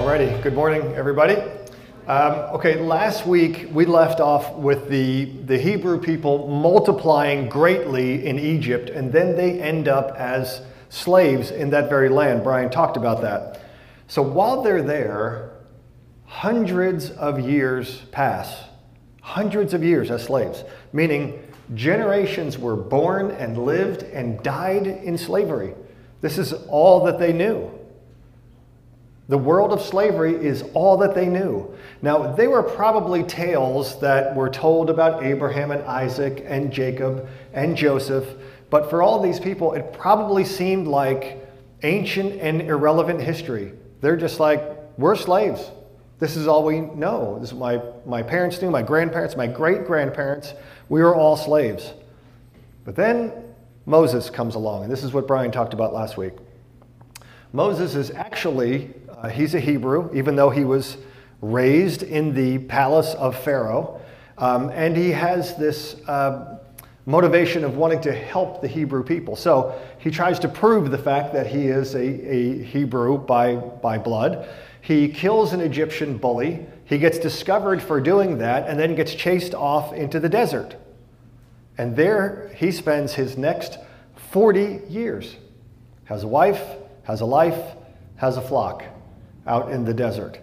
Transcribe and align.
already. 0.00 0.40
Good 0.40 0.54
morning, 0.54 0.80
everybody. 0.94 1.34
Um, 2.06 2.32
okay, 2.54 2.80
last 2.80 3.26
week 3.26 3.68
we 3.70 3.84
left 3.84 4.18
off 4.18 4.54
with 4.54 4.88
the, 4.88 5.26
the 5.44 5.58
Hebrew 5.58 6.00
people 6.00 6.48
multiplying 6.48 7.50
greatly 7.50 8.24
in 8.24 8.38
Egypt, 8.38 8.88
and 8.88 9.12
then 9.12 9.36
they 9.36 9.60
end 9.60 9.88
up 9.88 10.16
as 10.16 10.62
slaves 10.88 11.50
in 11.50 11.68
that 11.70 11.90
very 11.90 12.08
land. 12.08 12.42
Brian 12.42 12.70
talked 12.70 12.96
about 12.96 13.20
that. 13.20 13.60
So 14.08 14.22
while 14.22 14.62
they're 14.62 14.82
there, 14.82 15.50
hundreds 16.24 17.10
of 17.10 17.38
years 17.38 17.98
pass. 18.10 18.64
Hundreds 19.20 19.74
of 19.74 19.84
years 19.84 20.10
as 20.10 20.24
slaves, 20.24 20.64
meaning 20.94 21.46
generations 21.74 22.58
were 22.58 22.74
born 22.74 23.32
and 23.32 23.66
lived 23.66 24.02
and 24.04 24.42
died 24.42 24.86
in 24.86 25.18
slavery. 25.18 25.74
This 26.22 26.38
is 26.38 26.54
all 26.70 27.04
that 27.04 27.18
they 27.18 27.34
knew. 27.34 27.79
The 29.30 29.38
world 29.38 29.72
of 29.72 29.80
slavery 29.80 30.34
is 30.34 30.64
all 30.74 30.96
that 30.96 31.14
they 31.14 31.26
knew. 31.26 31.72
Now, 32.02 32.32
they 32.32 32.48
were 32.48 32.64
probably 32.64 33.22
tales 33.22 34.00
that 34.00 34.34
were 34.34 34.50
told 34.50 34.90
about 34.90 35.22
Abraham 35.22 35.70
and 35.70 35.84
Isaac 35.84 36.42
and 36.48 36.72
Jacob 36.72 37.28
and 37.52 37.76
Joseph, 37.76 38.26
but 38.70 38.90
for 38.90 39.02
all 39.02 39.22
these 39.22 39.38
people, 39.38 39.72
it 39.74 39.92
probably 39.92 40.44
seemed 40.44 40.88
like 40.88 41.46
ancient 41.84 42.40
and 42.40 42.62
irrelevant 42.62 43.20
history. 43.20 43.72
They're 44.00 44.16
just 44.16 44.40
like, 44.40 44.64
we're 44.98 45.14
slaves. 45.14 45.70
This 46.18 46.34
is 46.34 46.48
all 46.48 46.64
we 46.64 46.80
know. 46.80 47.38
This 47.38 47.52
is 47.52 47.56
my, 47.56 47.80
my 48.04 48.24
parents 48.24 48.60
knew, 48.60 48.68
my 48.68 48.82
grandparents, 48.82 49.36
my 49.36 49.46
great 49.46 49.86
grandparents. 49.86 50.54
We 50.88 51.02
were 51.02 51.14
all 51.14 51.36
slaves. 51.36 51.92
But 52.84 52.96
then 52.96 53.32
Moses 53.86 54.28
comes 54.28 54.56
along, 54.56 54.82
and 54.82 54.92
this 54.92 55.04
is 55.04 55.12
what 55.12 55.28
Brian 55.28 55.52
talked 55.52 55.72
about 55.72 55.94
last 55.94 56.16
week. 56.16 56.32
Moses 57.52 57.94
is 57.94 58.10
actually 58.12 58.92
uh, 59.20 59.28
he's 59.28 59.54
a 59.54 59.60
Hebrew, 59.60 60.10
even 60.14 60.34
though 60.34 60.50
he 60.50 60.64
was 60.64 60.96
raised 61.42 62.02
in 62.02 62.32
the 62.32 62.58
palace 62.58 63.14
of 63.14 63.38
Pharaoh. 63.38 64.00
Um, 64.38 64.70
and 64.70 64.96
he 64.96 65.10
has 65.10 65.56
this 65.56 65.96
uh, 66.08 66.58
motivation 67.04 67.62
of 67.64 67.76
wanting 67.76 68.00
to 68.02 68.12
help 68.12 68.62
the 68.62 68.68
Hebrew 68.68 69.04
people. 69.04 69.36
So 69.36 69.78
he 69.98 70.10
tries 70.10 70.38
to 70.40 70.48
prove 70.48 70.90
the 70.90 70.98
fact 70.98 71.34
that 71.34 71.46
he 71.46 71.66
is 71.66 71.94
a, 71.94 72.00
a 72.00 72.62
Hebrew 72.62 73.18
by, 73.18 73.56
by 73.56 73.98
blood. 73.98 74.48
He 74.80 75.08
kills 75.08 75.52
an 75.52 75.60
Egyptian 75.60 76.16
bully. 76.16 76.64
He 76.86 76.96
gets 76.96 77.18
discovered 77.18 77.82
for 77.82 78.00
doing 78.00 78.38
that 78.38 78.68
and 78.68 78.80
then 78.80 78.94
gets 78.94 79.14
chased 79.14 79.54
off 79.54 79.92
into 79.92 80.18
the 80.18 80.30
desert. 80.30 80.76
And 81.76 81.94
there 81.94 82.50
he 82.56 82.72
spends 82.72 83.14
his 83.14 83.36
next 83.36 83.78
40 84.30 84.82
years. 84.88 85.36
Has 86.04 86.24
a 86.24 86.28
wife, 86.28 86.62
has 87.04 87.20
a 87.20 87.26
life, 87.26 87.76
has 88.16 88.38
a 88.38 88.42
flock 88.42 88.84
out 89.46 89.70
in 89.70 89.84
the 89.84 89.94
desert. 89.94 90.38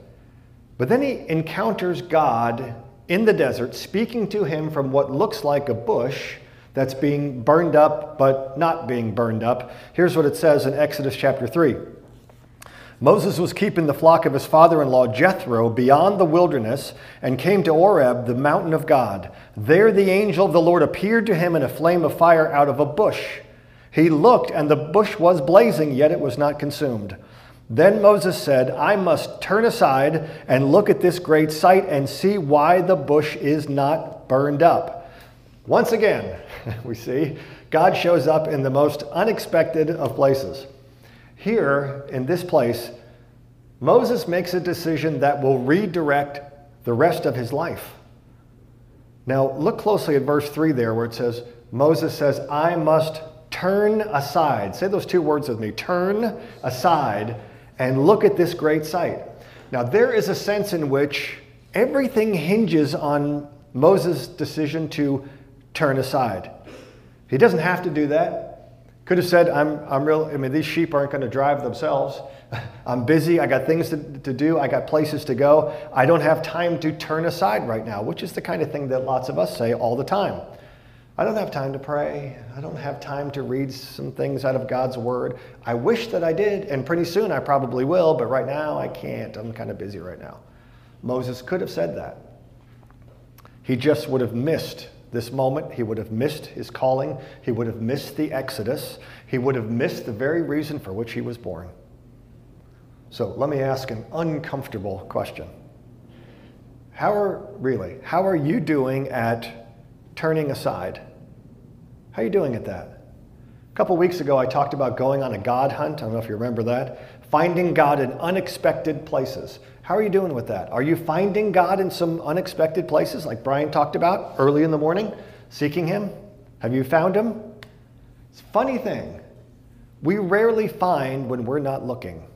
But 0.78 0.90
then 0.90 1.02
he 1.02 1.26
encounters 1.28 2.02
God 2.02 2.76
in 3.08 3.26
the 3.26 3.34
desert, 3.34 3.74
speaking 3.74 4.28
to 4.30 4.44
him 4.44 4.70
from 4.70 4.92
what 4.92 5.12
looks 5.12 5.44
like 5.44 5.70
a 5.70 5.74
bush 5.74 6.36
that's 6.74 6.94
being 6.94 7.42
burned 7.42 7.76
up 7.76 8.18
but 8.18 8.58
not 8.58 8.88
being 8.88 9.16
burned 9.16 9.44
up. 9.44 9.72
Here's 9.94 10.16
what 10.16 10.26
it 10.26 10.36
says 10.36 10.66
in 10.66 10.74
Exodus 10.74 11.16
chapter 11.16 11.48
3. 11.48 11.76
Moses 13.00 13.38
was 13.38 13.54
keeping 13.54 13.86
the 13.86 13.94
flock 13.94 14.26
of 14.26 14.34
his 14.34 14.46
father 14.46 14.82
in 14.82 14.90
law 14.90 15.06
Jethro 15.06 15.70
beyond 15.70 16.20
the 16.20 16.26
wilderness 16.26 16.94
and 17.22 17.38
came 17.38 17.64
to 17.64 17.74
Horeb, 17.74 18.26
the 18.26 18.34
mountain 18.34 18.74
of 18.74 18.88
God. 18.88 19.32
There 19.56 19.92
the 19.92 20.10
angel 20.10 20.48
of 20.48 20.54
the 20.54 20.62
Lord 20.62 20.82
appeared 20.82 21.28
to 21.28 21.36
him 21.36 21.56
in 21.56 21.62
a 21.62 21.70
flame 21.70 22.04
of 22.04 22.18
fire 22.18 22.52
out 22.52 22.68
of 22.68 22.80
a 22.80 22.86
bush. 22.86 23.24
He 23.92 24.10
looked, 24.10 24.52
and 24.52 24.70
the 24.70 24.76
bush 24.76 25.18
was 25.18 25.42
blazing, 25.42 25.94
yet 25.94 26.12
it 26.12 26.20
was 26.20 26.38
not 26.38 26.60
consumed. 26.60 27.16
Then 27.70 28.02
Moses 28.02 28.42
said, 28.42 28.72
I 28.72 28.96
must 28.96 29.42
turn 29.42 29.66
aside 29.66 30.30
and 30.48 30.72
look 30.72 30.90
at 30.90 31.02
this 31.02 31.20
great 31.20 31.52
sight 31.52 31.86
and 31.90 32.08
see 32.08 32.38
why 32.38 32.82
the 32.82 32.96
bush 32.96 33.36
is 33.36 33.68
not 33.68 34.30
burned 34.30 34.64
up. 34.64 35.12
Once 35.66 35.92
again, 35.92 36.40
we 36.86 36.96
see 36.96 37.38
God 37.70 37.98
shows 37.98 38.26
up 38.26 38.48
in 38.48 38.64
the 38.64 38.70
most 38.70 39.04
unexpected 39.04 39.90
of 39.90 40.16
places. 40.16 40.66
Here, 41.36 42.06
in 42.10 42.26
this 42.26 42.44
place, 42.44 42.90
Moses 43.82 44.28
makes 44.28 44.54
a 44.54 44.60
decision 44.60 45.20
that 45.20 45.42
will 45.42 45.60
redirect 45.60 46.42
the 46.86 46.94
rest 46.94 47.26
of 47.26 47.36
his 47.36 47.52
life. 47.52 47.94
Now, 49.26 49.52
look 49.52 49.78
closely 49.78 50.16
at 50.16 50.22
verse 50.22 50.50
3 50.50 50.72
there, 50.72 50.96
where 50.96 51.06
it 51.06 51.14
says, 51.14 51.44
Moses 51.74 52.18
says, 52.18 52.40
I 52.50 52.78
must 52.78 53.22
turn 53.52 54.02
aside. 54.02 54.74
Say 54.74 54.88
those 54.88 55.06
two 55.06 55.22
words 55.22 55.50
with 55.50 55.60
me 55.60 55.72
turn 55.72 56.40
aside 56.64 57.36
and 57.80 58.06
look 58.06 58.24
at 58.24 58.38
this 58.38 58.54
great 58.54 58.86
sight. 58.86 59.22
Now, 59.72 59.84
there 59.84 60.14
is 60.14 60.30
a 60.30 60.36
sense 60.36 60.74
in 60.74 60.90
which 60.90 61.38
everything 61.74 62.34
hinges 62.34 62.96
on 62.96 63.48
Moses' 63.74 64.28
decision 64.28 64.90
to 64.90 65.28
turn 65.74 65.98
aside. 65.98 66.52
He 67.30 67.38
doesn't 67.38 67.60
have 67.60 67.84
to 67.84 67.90
do 67.90 68.08
that. 68.08 68.72
Could 69.06 69.18
have 69.18 69.28
said, 69.28 69.50
I'm, 69.50 69.80
I'm 69.88 70.06
real, 70.06 70.26
I 70.26 70.38
mean, 70.38 70.52
these 70.52 70.66
sheep 70.66 70.94
aren't 70.94 71.12
going 71.12 71.22
to 71.22 71.30
drive 71.30 71.64
themselves. 71.64 72.20
I'm 72.86 73.06
busy. 73.06 73.40
I 73.40 73.48
got 73.48 73.66
things 73.66 73.90
to, 73.90 73.98
to 74.20 74.34
do. 74.34 74.60
I 74.60 74.68
got 74.68 74.88
places 74.88 75.26
to 75.26 75.36
go. 75.36 75.76
I 75.94 76.06
don't 76.06 76.22
have 76.22 76.42
time 76.42 76.80
to 76.80 76.92
turn 76.92 77.26
aside 77.26 77.68
right 77.68 77.86
now, 77.86 78.02
which 78.02 78.24
is 78.24 78.32
the 78.32 78.42
kind 78.42 78.62
of 78.62 78.72
thing 78.72 78.88
that 78.90 79.00
lots 79.00 79.30
of 79.30 79.38
us 79.38 79.58
say 79.58 79.74
all 79.74 79.96
the 79.96 80.04
time. 80.04 80.42
I 81.20 81.24
don't 81.24 81.36
have 81.36 81.50
time 81.50 81.74
to 81.74 81.80
pray. 81.80 82.38
I 82.56 82.62
don't 82.62 82.76
have 82.76 83.00
time 83.00 83.32
to 83.32 83.42
read 83.42 83.74
some 83.74 84.12
things 84.12 84.46
out 84.46 84.56
of 84.56 84.68
God's 84.68 85.00
Word. 85.00 85.40
I 85.66 85.74
wish 85.74 86.08
that 86.08 86.24
I 86.24 86.32
did, 86.32 86.66
and 86.66 86.86
pretty 86.86 87.06
soon 87.06 87.32
I 87.32 87.40
probably 87.40 87.86
will, 87.86 88.14
but 88.14 88.28
right 88.28 88.46
now 88.46 88.78
I 88.78 88.88
can't. 88.88 89.36
I'm 89.36 89.52
kind 89.52 89.72
of 89.72 89.80
busy 89.80 89.98
right 89.98 90.20
now. 90.20 90.42
Moses 91.02 91.42
could 91.42 91.60
have 91.62 91.72
said 91.72 91.98
that. 91.98 92.18
He 93.64 93.76
just 93.76 94.08
would 94.08 94.22
have 94.22 94.36
missed 94.36 94.90
this 95.12 95.32
moment. 95.32 95.74
He 95.74 95.82
would 95.82 95.98
have 95.98 96.12
missed 96.12 96.46
his 96.46 96.70
calling. 96.70 97.18
He 97.42 97.52
would 97.52 97.66
have 97.66 97.82
missed 97.82 98.16
the 98.16 98.32
Exodus. 98.32 99.00
He 99.26 99.40
would 99.40 99.56
have 99.56 99.72
missed 99.72 100.06
the 100.06 100.14
very 100.14 100.44
reason 100.44 100.78
for 100.78 100.94
which 100.94 101.14
he 101.14 101.22
was 101.22 101.38
born. 101.38 101.70
So 103.10 103.30
let 103.30 103.50
me 103.50 103.60
ask 103.60 103.90
an 103.90 104.06
uncomfortable 104.14 105.00
question. 105.10 105.48
How 106.92 107.12
are, 107.14 107.48
really, 107.58 107.98
how 108.04 108.26
are 108.26 108.36
you 108.36 108.60
doing 108.60 109.08
at 109.10 109.67
turning 110.18 110.52
aside? 110.52 111.00
How 112.12 112.22
are 112.22 112.26
you 112.26 112.32
doing 112.32 112.56
at 112.56 112.66
that? 112.66 113.04
A 113.72 113.76
couple 113.76 113.96
weeks 113.96 114.20
ago, 114.20 114.38
I 114.38 114.48
talked 114.48 114.74
about 114.74 114.98
going 114.98 115.22
on 115.22 115.36
a 115.36 115.38
God 115.38 115.72
hunt. 115.72 116.00
I 116.00 116.02
don't 116.02 116.14
know 116.14 116.20
if 116.20 116.28
you 116.28 116.36
remember 116.36 116.64
that. 116.64 117.24
Finding 117.30 117.74
God 117.76 118.00
in 118.00 118.12
unexpected 118.14 119.06
places. 119.06 119.60
How 119.84 119.96
are 119.96 120.02
you 120.02 120.10
doing 120.10 120.34
with 120.34 120.48
that? 120.48 120.72
Are 120.72 120.82
you 120.82 120.96
finding 120.96 121.52
God 121.52 121.80
in 121.80 121.92
some 121.92 122.20
unexpected 122.22 122.88
places, 122.88 123.26
like 123.26 123.44
Brian 123.44 123.70
talked 123.70 123.96
about 123.96 124.36
early 124.40 124.64
in 124.64 124.72
the 124.72 124.78
morning, 124.78 125.14
seeking 125.50 125.86
Him? 125.86 126.10
Have 126.60 126.74
you 126.74 126.84
found 126.84 127.16
Him? 127.16 127.40
It's 128.32 128.42
a 128.42 128.46
funny 128.46 128.80
thing. 128.80 129.22
We 130.02 130.18
rarely 130.18 130.68
find 130.68 131.30
when 131.30 131.46
we're 131.46 131.60
not 131.60 131.86
looking. 131.86 132.28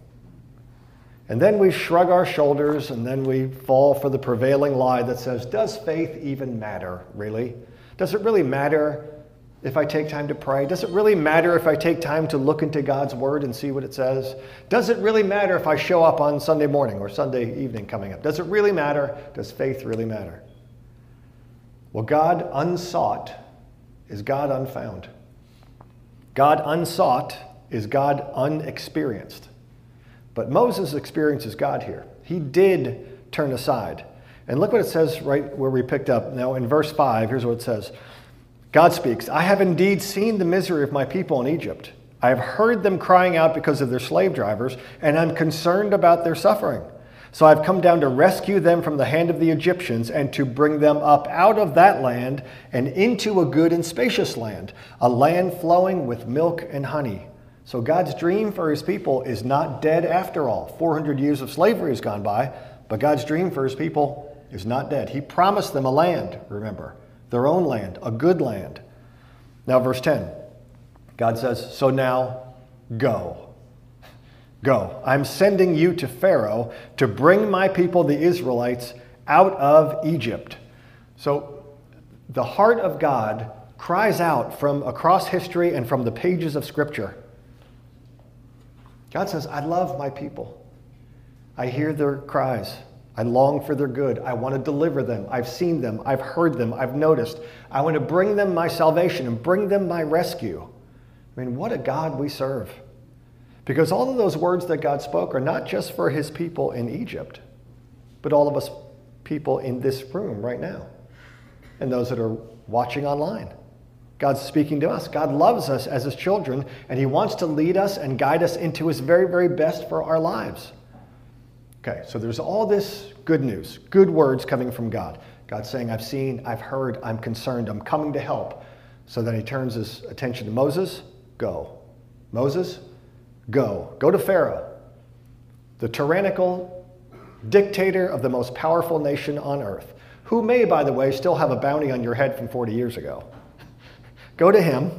And 1.31 1.41
then 1.41 1.59
we 1.59 1.71
shrug 1.71 2.09
our 2.09 2.25
shoulders 2.25 2.91
and 2.91 3.07
then 3.07 3.23
we 3.23 3.47
fall 3.47 3.93
for 3.93 4.09
the 4.09 4.19
prevailing 4.19 4.75
lie 4.75 5.01
that 5.03 5.17
says, 5.17 5.45
Does 5.45 5.77
faith 5.77 6.21
even 6.21 6.59
matter, 6.59 7.05
really? 7.13 7.55
Does 7.95 8.13
it 8.13 8.19
really 8.19 8.43
matter 8.43 9.23
if 9.63 9.77
I 9.77 9.85
take 9.85 10.09
time 10.09 10.27
to 10.27 10.35
pray? 10.35 10.65
Does 10.65 10.83
it 10.83 10.89
really 10.89 11.15
matter 11.15 11.55
if 11.55 11.67
I 11.67 11.77
take 11.77 12.01
time 12.01 12.27
to 12.27 12.37
look 12.37 12.63
into 12.63 12.81
God's 12.81 13.15
Word 13.15 13.45
and 13.45 13.55
see 13.55 13.71
what 13.71 13.85
it 13.85 13.93
says? 13.93 14.35
Does 14.67 14.89
it 14.89 14.97
really 14.97 15.23
matter 15.23 15.55
if 15.55 15.67
I 15.67 15.77
show 15.77 16.03
up 16.03 16.19
on 16.19 16.37
Sunday 16.37 16.67
morning 16.67 16.99
or 16.99 17.07
Sunday 17.07 17.63
evening 17.63 17.85
coming 17.85 18.11
up? 18.11 18.21
Does 18.21 18.39
it 18.39 18.43
really 18.47 18.73
matter? 18.73 19.17
Does 19.33 19.53
faith 19.53 19.85
really 19.85 20.03
matter? 20.03 20.43
Well, 21.93 22.03
God 22.03 22.49
unsought 22.51 23.31
is 24.09 24.21
God 24.21 24.51
unfound. 24.51 25.07
God 26.33 26.61
unsought 26.65 27.37
is 27.69 27.87
God 27.87 28.19
unexperienced. 28.35 29.47
But 30.33 30.49
Moses 30.49 30.93
experiences 30.93 31.55
God 31.55 31.83
here. 31.83 32.05
He 32.23 32.39
did 32.39 33.31
turn 33.31 33.51
aside. 33.51 34.05
And 34.47 34.59
look 34.59 34.71
what 34.71 34.81
it 34.81 34.87
says 34.87 35.21
right 35.21 35.57
where 35.57 35.69
we 35.69 35.81
picked 35.81 36.09
up. 36.09 36.33
Now, 36.33 36.55
in 36.55 36.67
verse 36.67 36.91
5, 36.91 37.29
here's 37.29 37.45
what 37.45 37.57
it 37.57 37.61
says 37.61 37.91
God 38.71 38.93
speaks 38.93 39.29
I 39.29 39.41
have 39.41 39.61
indeed 39.61 40.01
seen 40.01 40.37
the 40.37 40.45
misery 40.45 40.83
of 40.83 40.91
my 40.91 41.05
people 41.05 41.41
in 41.41 41.47
Egypt. 41.47 41.91
I 42.21 42.29
have 42.29 42.39
heard 42.39 42.83
them 42.83 42.99
crying 42.99 43.35
out 43.35 43.55
because 43.55 43.81
of 43.81 43.89
their 43.89 43.99
slave 43.99 44.33
drivers, 44.33 44.77
and 45.01 45.17
I'm 45.17 45.35
concerned 45.35 45.93
about 45.93 46.23
their 46.23 46.35
suffering. 46.35 46.83
So 47.31 47.45
I've 47.45 47.63
come 47.63 47.81
down 47.81 48.01
to 48.01 48.09
rescue 48.09 48.59
them 48.59 48.83
from 48.83 48.97
the 48.97 49.05
hand 49.05 49.29
of 49.29 49.39
the 49.39 49.49
Egyptians 49.49 50.11
and 50.11 50.31
to 50.33 50.45
bring 50.45 50.79
them 50.79 50.97
up 50.97 51.27
out 51.29 51.57
of 51.57 51.75
that 51.75 52.01
land 52.01 52.43
and 52.73 52.89
into 52.89 53.39
a 53.39 53.45
good 53.45 53.71
and 53.71 53.85
spacious 53.85 54.35
land, 54.35 54.73
a 54.99 55.07
land 55.07 55.53
flowing 55.61 56.07
with 56.07 56.27
milk 56.27 56.63
and 56.69 56.85
honey. 56.85 57.25
So 57.65 57.81
God's 57.81 58.15
dream 58.15 58.51
for 58.51 58.69
his 58.69 58.81
people 58.81 59.21
is 59.21 59.43
not 59.43 59.81
dead 59.81 60.05
after 60.05 60.49
all. 60.49 60.75
400 60.79 61.19
years 61.19 61.41
of 61.41 61.51
slavery 61.51 61.91
has 61.91 62.01
gone 62.01 62.23
by, 62.23 62.51
but 62.89 62.99
God's 62.99 63.23
dream 63.23 63.51
for 63.51 63.63
his 63.63 63.75
people 63.75 64.35
is 64.51 64.65
not 64.65 64.89
dead. 64.89 65.09
He 65.09 65.21
promised 65.21 65.73
them 65.73 65.85
a 65.85 65.91
land, 65.91 66.39
remember, 66.49 66.95
their 67.29 67.47
own 67.47 67.65
land, 67.65 67.99
a 68.03 68.11
good 68.11 68.41
land. 68.41 68.81
Now, 69.67 69.79
verse 69.79 70.01
10, 70.01 70.29
God 71.17 71.37
says, 71.37 71.75
So 71.75 71.89
now 71.89 72.55
go. 72.97 73.53
Go. 74.63 75.01
I'm 75.05 75.25
sending 75.25 75.75
you 75.75 75.93
to 75.95 76.07
Pharaoh 76.07 76.73
to 76.97 77.07
bring 77.07 77.49
my 77.49 77.67
people, 77.67 78.03
the 78.03 78.19
Israelites, 78.19 78.93
out 79.27 79.53
of 79.53 80.05
Egypt. 80.05 80.57
So 81.15 81.65
the 82.29 82.43
heart 82.43 82.79
of 82.79 82.99
God 82.99 83.51
cries 83.77 84.19
out 84.19 84.59
from 84.59 84.83
across 84.83 85.27
history 85.27 85.73
and 85.73 85.87
from 85.87 86.03
the 86.03 86.11
pages 86.11 86.55
of 86.55 86.65
Scripture. 86.65 87.15
God 89.11 89.29
says, 89.29 89.45
I 89.45 89.63
love 89.63 89.97
my 89.99 90.09
people. 90.09 90.65
I 91.57 91.67
hear 91.67 91.93
their 91.93 92.17
cries. 92.17 92.75
I 93.15 93.23
long 93.23 93.63
for 93.63 93.75
their 93.75 93.87
good. 93.87 94.19
I 94.19 94.33
want 94.33 94.55
to 94.55 94.61
deliver 94.61 95.03
them. 95.03 95.27
I've 95.29 95.47
seen 95.47 95.81
them. 95.81 96.01
I've 96.05 96.21
heard 96.21 96.57
them. 96.57 96.73
I've 96.73 96.95
noticed. 96.95 97.39
I 97.69 97.81
want 97.81 97.95
to 97.95 97.99
bring 97.99 98.35
them 98.35 98.53
my 98.53 98.67
salvation 98.67 99.27
and 99.27 99.41
bring 99.41 99.67
them 99.67 99.87
my 99.87 100.01
rescue. 100.01 100.67
I 101.35 101.39
mean, 101.39 101.55
what 101.55 101.73
a 101.73 101.77
God 101.77 102.17
we 102.17 102.29
serve. 102.29 102.71
Because 103.65 103.91
all 103.91 104.09
of 104.09 104.17
those 104.17 104.37
words 104.37 104.65
that 104.67 104.77
God 104.77 105.01
spoke 105.01 105.35
are 105.35 105.41
not 105.41 105.67
just 105.67 105.95
for 105.95 106.09
his 106.09 106.31
people 106.31 106.71
in 106.71 106.89
Egypt, 106.89 107.41
but 108.21 108.33
all 108.33 108.47
of 108.47 108.55
us 108.55 108.69
people 109.23 109.59
in 109.59 109.79
this 109.79 110.03
room 110.13 110.41
right 110.41 110.59
now 110.59 110.87
and 111.79 111.91
those 111.91 112.09
that 112.09 112.19
are 112.19 112.37
watching 112.67 113.05
online. 113.05 113.49
God's 114.21 114.39
speaking 114.39 114.79
to 114.81 114.89
us. 114.89 115.07
God 115.07 115.33
loves 115.33 115.67
us 115.67 115.87
as 115.87 116.03
his 116.03 116.15
children, 116.15 116.63
and 116.89 116.99
he 116.99 117.07
wants 117.07 117.33
to 117.35 117.47
lead 117.47 117.75
us 117.75 117.97
and 117.97 118.19
guide 118.19 118.43
us 118.43 118.55
into 118.55 118.87
his 118.87 118.99
very, 118.99 119.27
very 119.27 119.49
best 119.49 119.89
for 119.89 120.03
our 120.03 120.19
lives. 120.19 120.73
Okay, 121.79 122.03
so 122.07 122.19
there's 122.19 122.37
all 122.37 122.67
this 122.67 123.13
good 123.25 123.43
news, 123.43 123.79
good 123.89 124.11
words 124.11 124.45
coming 124.45 124.71
from 124.71 124.91
God. 124.91 125.17
God 125.47 125.65
saying, 125.65 125.89
I've 125.89 126.03
seen, 126.03 126.43
I've 126.45 126.61
heard, 126.61 126.99
I'm 127.01 127.17
concerned, 127.17 127.67
I'm 127.67 127.81
coming 127.81 128.13
to 128.13 128.19
help. 128.19 128.63
So 129.07 129.23
then 129.23 129.35
he 129.35 129.41
turns 129.41 129.73
his 129.73 130.03
attention 130.03 130.45
to 130.45 130.53
Moses 130.53 131.01
go. 131.39 131.79
Moses, 132.31 132.79
go. 133.49 133.95
Go 133.97 134.11
to 134.11 134.19
Pharaoh, 134.19 134.71
the 135.79 135.89
tyrannical 135.89 136.87
dictator 137.49 138.05
of 138.05 138.21
the 138.21 138.29
most 138.29 138.53
powerful 138.53 138.99
nation 138.99 139.39
on 139.39 139.63
earth, 139.63 139.95
who 140.25 140.43
may, 140.43 140.63
by 140.63 140.83
the 140.83 140.93
way, 140.93 141.11
still 141.11 141.33
have 141.33 141.49
a 141.49 141.55
bounty 141.55 141.89
on 141.89 142.03
your 142.03 142.13
head 142.13 142.37
from 142.37 142.47
40 142.47 142.71
years 142.71 142.97
ago. 142.97 143.23
Go 144.41 144.51
to 144.51 144.59
him, 144.59 144.89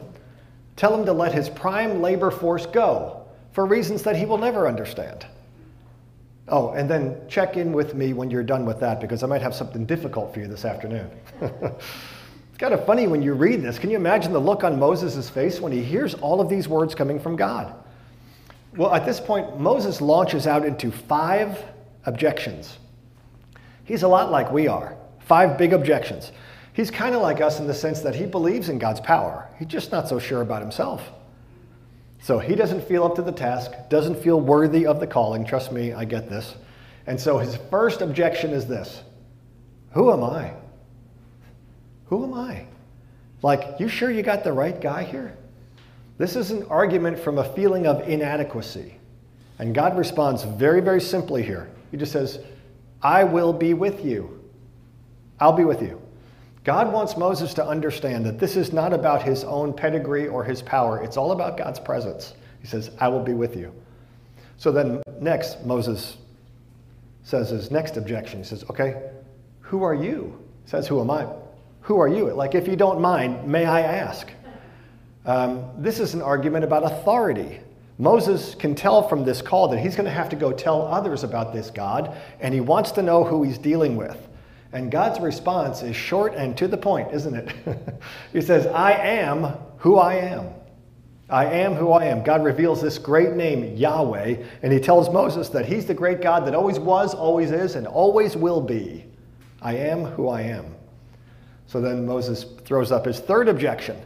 tell 0.77 0.97
him 0.97 1.05
to 1.05 1.13
let 1.13 1.35
his 1.35 1.49
prime 1.49 2.01
labor 2.01 2.31
force 2.31 2.65
go 2.65 3.27
for 3.51 3.67
reasons 3.67 4.05
that 4.05 4.15
he 4.15 4.25
will 4.25 4.39
never 4.39 4.69
understand. 4.69 5.27
Oh, 6.47 6.71
and 6.71 6.89
then 6.89 7.21
check 7.29 7.57
in 7.57 7.73
with 7.73 7.97
me 7.97 8.13
when 8.13 8.31
you're 8.31 8.45
done 8.45 8.65
with 8.65 8.79
that 8.79 9.01
because 9.01 9.25
I 9.25 9.27
might 9.27 9.43
have 9.43 9.53
something 9.53 9.85
difficult 9.85 10.33
for 10.33 10.39
you 10.39 10.47
this 10.47 10.65
afternoon. 10.65 11.11
it's 11.41 12.59
kind 12.59 12.73
of 12.73 12.87
funny 12.87 13.09
when 13.09 13.21
you 13.21 13.35
read 13.35 13.63
this. 13.63 13.81
Can 13.81 13.91
you 13.91 13.97
imagine 13.97 14.33
the 14.33 14.39
look 14.39 14.63
on 14.63 14.79
Moses' 14.79 15.29
face 15.29 15.59
when 15.59 15.73
he 15.73 15.83
hears 15.83 16.15
all 16.15 16.41
of 16.41 16.49
these 16.49 16.69
words 16.69 16.95
coming 16.95 17.19
from 17.19 17.35
God? 17.35 17.75
Well, 18.77 18.95
at 18.95 19.05
this 19.05 19.19
point, 19.19 19.59
Moses 19.59 20.01
launches 20.01 20.47
out 20.47 20.65
into 20.65 20.93
five 20.93 21.61
objections. 22.07 22.79
He's 23.83 24.05
a 24.05 24.09
lot 24.09 24.31
like 24.31 24.53
we 24.53 24.69
are. 24.69 24.97
Five 25.19 25.59
big 25.59 25.73
objections. 25.73 26.31
He's 26.73 26.91
kind 26.91 27.15
of 27.15 27.23
like 27.23 27.41
us 27.41 27.61
in 27.61 27.67
the 27.67 27.75
sense 27.75 28.01
that 28.01 28.15
he 28.15 28.25
believes 28.25 28.69
in 28.69 28.79
God's 28.79 29.01
power. 29.01 29.49
He's 29.59 29.69
just 29.69 29.93
not 29.93 30.09
so 30.09 30.19
sure 30.19 30.41
about 30.41 30.63
himself. 30.63 31.03
So 32.23 32.39
he 32.39 32.55
doesn't 32.55 32.87
feel 32.87 33.05
up 33.05 33.17
to 33.17 33.23
the 33.23 33.33
task, 33.33 33.73
doesn't 33.91 34.23
feel 34.23 34.41
worthy 34.41 34.87
of 34.87 35.01
the 35.01 35.07
calling. 35.07 35.45
Trust 35.45 35.73
me, 35.73 35.93
I 35.93 36.05
get 36.05 36.29
this. 36.29 36.55
And 37.07 37.21
so 37.21 37.39
his 37.39 37.57
first 37.71 38.01
objection 38.01 38.51
is 38.51 38.67
this 38.67 39.03
Who 39.93 40.13
am 40.13 40.23
I? 40.23 40.53
Who 42.07 42.25
am 42.25 42.35
I? 42.35 42.67
Like, 43.43 43.81
you 43.81 43.89
sure 43.89 44.11
you 44.11 44.23
got 44.23 44.45
the 44.45 44.53
right 44.53 44.81
guy 44.81 45.03
here? 45.03 45.37
This 46.19 46.37
is 46.37 46.51
an 46.51 46.65
argument 46.65 47.19
from 47.19 47.39
a 47.39 47.55
feeling 47.55 47.87
of 47.87 48.07
inadequacy. 48.09 48.97
And 49.59 49.75
God 49.75 49.97
responds 49.97 50.45
very, 50.45 50.81
very 50.81 51.01
simply 51.01 51.43
here. 51.43 51.71
He 51.91 51.97
just 51.97 52.13
says, 52.13 52.39
I 53.03 53.25
will 53.25 53.53
be 53.53 53.75
with 53.75 54.05
you. 54.05 54.41
I'll 55.41 55.53
be 55.53 55.65
with 55.65 55.81
you. 55.81 56.02
God 56.65 56.93
wants 56.93 57.17
Moses 57.17 57.55
to 57.55 57.67
understand 57.67 58.25
that 58.25 58.39
this 58.39 58.57
is 58.57 58.73
not 58.73 58.93
about 58.93 59.23
his 59.23 59.43
own 59.45 59.73
pedigree 59.73 60.29
or 60.29 60.45
his 60.45 60.63
power. 60.63 61.03
It's 61.03 61.17
all 61.17 61.33
about 61.33 61.57
God's 61.57 61.81
presence. 61.81 62.35
He 62.61 62.69
says, 62.69 62.91
I 63.01 63.09
will 63.09 63.23
be 63.23 63.35
with 63.35 63.57
you. 63.57 63.75
So 64.59 64.71
then, 64.71 65.03
next, 65.21 65.65
Moses 65.65 66.19
says 67.25 67.51
his 67.51 67.71
next 67.73 67.97
objection. 67.97 68.39
He 68.39 68.45
says, 68.45 68.65
Okay, 68.71 69.11
who 69.61 69.83
are 69.83 69.95
you? 69.95 70.39
He 70.65 70.71
says, 70.71 70.87
Who 70.87 71.01
am 71.01 71.11
I? 71.11 71.27
Who 71.83 72.01
are 72.01 72.09
you? 72.09 72.33
Like, 72.33 72.55
if 72.55 72.69
you 72.69 72.77
don't 72.77 73.01
mind, 73.01 73.47
may 73.47 73.65
I 73.65 73.81
ask? 73.81 74.29
Um, 75.25 75.69
this 75.79 75.99
is 75.99 76.15
an 76.15 76.23
argument 76.23 76.65
about 76.65 76.85
authority. 76.85 77.61
Moses 77.99 78.55
can 78.55 78.75
tell 78.75 79.09
from 79.09 79.25
this 79.25 79.43
call 79.43 79.69
that 79.69 79.79
he's 79.79 79.95
going 79.97 80.07
to 80.07 80.13
have 80.13 80.29
to 80.31 80.37
go 80.37 80.53
tell 80.53 80.83
others 80.83 81.25
about 81.25 81.53
this 81.53 81.71
God, 81.71 82.17
and 82.41 82.55
he 82.55 82.61
wants 82.61 82.93
to 82.93 83.03
know 83.03 83.25
who 83.25 83.43
he's 83.43 83.59
dealing 83.59 83.97
with. 83.97 84.29
And 84.73 84.91
God's 84.91 85.21
response 85.21 85.83
is 85.83 85.95
short 85.95 86.35
and 86.35 86.57
to 86.57 86.67
the 86.67 86.79
point, 86.79 87.13
isn't 87.13 87.35
it? 87.35 87.55
he 88.33 88.41
says, 88.41 88.67
I 88.67 88.93
am 88.93 89.55
who 89.79 89.97
I 89.99 90.15
am. 90.15 90.49
I 91.29 91.47
am 91.47 91.75
who 91.75 91.93
I 91.93 92.07
am. 92.07 92.23
God 92.23 92.45
reveals 92.45 92.81
this 92.81 92.99
great 92.99 93.33
name, 93.33 93.77
Yahweh, 93.77 94.37
and 94.63 94.73
he 94.73 94.79
tells 94.79 95.11
Moses 95.11 95.49
that 95.51 95.67
he's 95.67 95.87
the 95.87 95.95
great 95.95 96.21
God 96.21 96.47
that 96.47 96.55
always 96.55 96.79
was, 96.79 97.15
always 97.15 97.51
is, 97.51 97.75
and 97.75 97.87
always 97.87 98.37
will 98.37 98.61
be. 98.61 99.07
I 99.61 99.77
am 99.77 100.05
who 100.05 100.29
I 100.29 100.43
am. 100.43 100.75
So 101.67 101.81
then 101.81 102.05
Moses 102.05 102.45
throws 102.65 102.93
up 102.93 103.07
his 103.07 103.21
third 103.21 103.49
objection. 103.49 103.97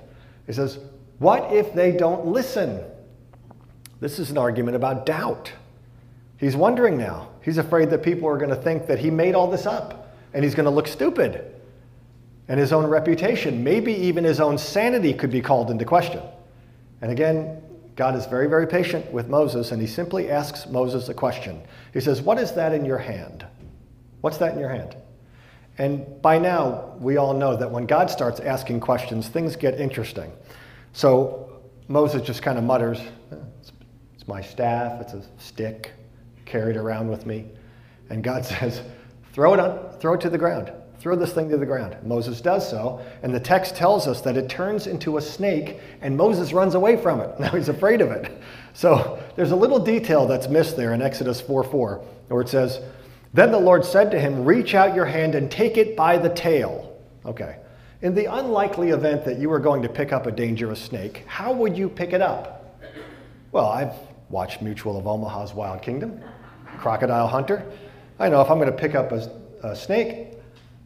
He 0.46 0.52
says, 0.52 0.78
What 1.19 1.52
if 1.52 1.74
they 1.74 1.92
don't 1.92 2.26
listen? 2.26 2.80
This 3.98 4.19
is 4.19 4.30
an 4.30 4.38
argument 4.38 4.76
about 4.76 5.06
doubt. 5.06 5.52
He's 6.38 6.54
wondering 6.54 6.98
now. 6.98 7.30
He's 7.42 7.58
afraid 7.58 7.90
that 7.90 8.02
people 8.02 8.28
are 8.28 8.36
going 8.36 8.50
to 8.50 8.56
think 8.56 8.86
that 8.86 8.98
he 8.98 9.10
made 9.10 9.34
all 9.34 9.50
this 9.50 9.66
up 9.66 10.06
and 10.36 10.44
he's 10.44 10.54
going 10.54 10.66
to 10.66 10.70
look 10.70 10.86
stupid. 10.86 11.50
And 12.46 12.60
his 12.60 12.70
own 12.70 12.86
reputation, 12.86 13.64
maybe 13.64 13.94
even 13.94 14.22
his 14.22 14.38
own 14.38 14.58
sanity, 14.58 15.14
could 15.14 15.30
be 15.30 15.40
called 15.40 15.70
into 15.70 15.86
question. 15.86 16.20
And 17.00 17.10
again, 17.10 17.62
God 17.96 18.14
is 18.14 18.26
very, 18.26 18.46
very 18.46 18.66
patient 18.66 19.10
with 19.10 19.28
Moses, 19.28 19.72
and 19.72 19.80
he 19.80 19.88
simply 19.88 20.30
asks 20.30 20.66
Moses 20.66 21.08
a 21.08 21.14
question. 21.14 21.62
He 21.94 22.00
says, 22.02 22.20
What 22.20 22.38
is 22.38 22.52
that 22.52 22.74
in 22.74 22.84
your 22.84 22.98
hand? 22.98 23.46
What's 24.20 24.36
that 24.36 24.52
in 24.52 24.60
your 24.60 24.68
hand? 24.68 24.94
And 25.78 26.20
by 26.20 26.38
now, 26.38 26.94
we 27.00 27.16
all 27.16 27.32
know 27.32 27.56
that 27.56 27.70
when 27.70 27.86
God 27.86 28.10
starts 28.10 28.38
asking 28.38 28.80
questions, 28.80 29.28
things 29.28 29.56
get 29.56 29.80
interesting. 29.80 30.30
So 30.92 31.62
Moses 31.88 32.20
just 32.20 32.43
kind 32.43 32.58
of 32.58 32.64
mutters, 32.64 33.00
it's, 33.32 33.72
it's 34.14 34.28
my 34.28 34.43
staff, 34.43 35.00
it's 35.00 35.14
a 35.14 35.22
stick, 35.38 35.93
carried 36.44 36.76
around 36.76 37.08
with 37.08 37.24
me. 37.24 37.46
And 38.10 38.22
God 38.22 38.44
says, 38.44 38.82
Throw 39.36 39.52
it 39.52 39.60
on, 39.60 39.90
throw 40.00 40.14
it 40.14 40.22
to 40.22 40.31
the 40.31 40.38
ground. 40.38 40.72
Throw 40.98 41.14
this 41.14 41.34
thing 41.34 41.50
to 41.50 41.58
the 41.58 41.66
ground. 41.66 41.94
Moses 42.02 42.40
does 42.40 42.66
so, 42.66 43.05
and 43.22 43.34
the 43.34 43.38
text 43.38 43.76
tells 43.76 44.06
us 44.06 44.22
that 44.22 44.34
it 44.34 44.48
turns 44.48 44.86
into 44.86 45.19
a 45.19 45.20
snake, 45.20 45.78
and 46.00 46.16
Moses 46.16 46.55
runs 46.55 46.74
away 46.74 46.96
from 46.96 47.20
it. 47.20 47.34
Now 47.38 47.50
he's 47.50 47.69
afraid 47.69 48.00
of 48.00 48.10
it. 48.12 48.32
So 48.72 49.22
there's 49.36 49.50
a 49.50 49.56
little 49.56 49.78
detail 49.78 50.26
that's 50.26 50.48
missed 50.48 50.78
there 50.78 50.94
in 50.94 51.02
Exodus 51.02 51.38
4 51.38 51.64
4, 51.64 52.02
where 52.28 52.40
it 52.40 52.48
says, 52.48 52.81
Then 53.34 53.52
the 53.52 53.58
Lord 53.58 53.84
said 53.84 54.10
to 54.12 54.19
him, 54.19 54.43
Reach 54.43 54.74
out 54.74 54.94
your 54.94 55.05
hand 55.05 55.34
and 55.34 55.50
take 55.50 55.76
it 55.76 55.96
by 55.96 56.16
the 56.16 56.31
tail. 56.31 56.98
Okay. 57.26 57.58
In 58.00 58.14
the 58.14 58.34
unlikely 58.34 58.88
event 58.88 59.22
that 59.26 59.38
you 59.38 59.50
were 59.50 59.60
going 59.60 59.82
to 59.82 59.88
pick 59.90 60.14
up 60.14 60.24
a 60.24 60.32
dangerous 60.32 60.81
snake, 60.81 61.24
how 61.26 61.52
would 61.52 61.76
you 61.76 61.90
pick 61.90 62.14
it 62.14 62.22
up? 62.22 62.81
Well, 63.52 63.66
I've 63.66 63.93
watched 64.31 64.62
Mutual 64.62 64.96
of 64.96 65.06
Omaha's 65.06 65.52
Wild 65.52 65.82
Kingdom, 65.82 66.22
Crocodile 66.78 67.28
Hunter. 67.28 67.70
I 68.19 68.29
know 68.29 68.41
if 68.41 68.51
I'm 68.51 68.58
going 68.58 68.70
to 68.70 68.77
pick 68.77 68.94
up 68.94 69.13
a, 69.13 69.31
a 69.63 69.77
snake, 69.77 70.32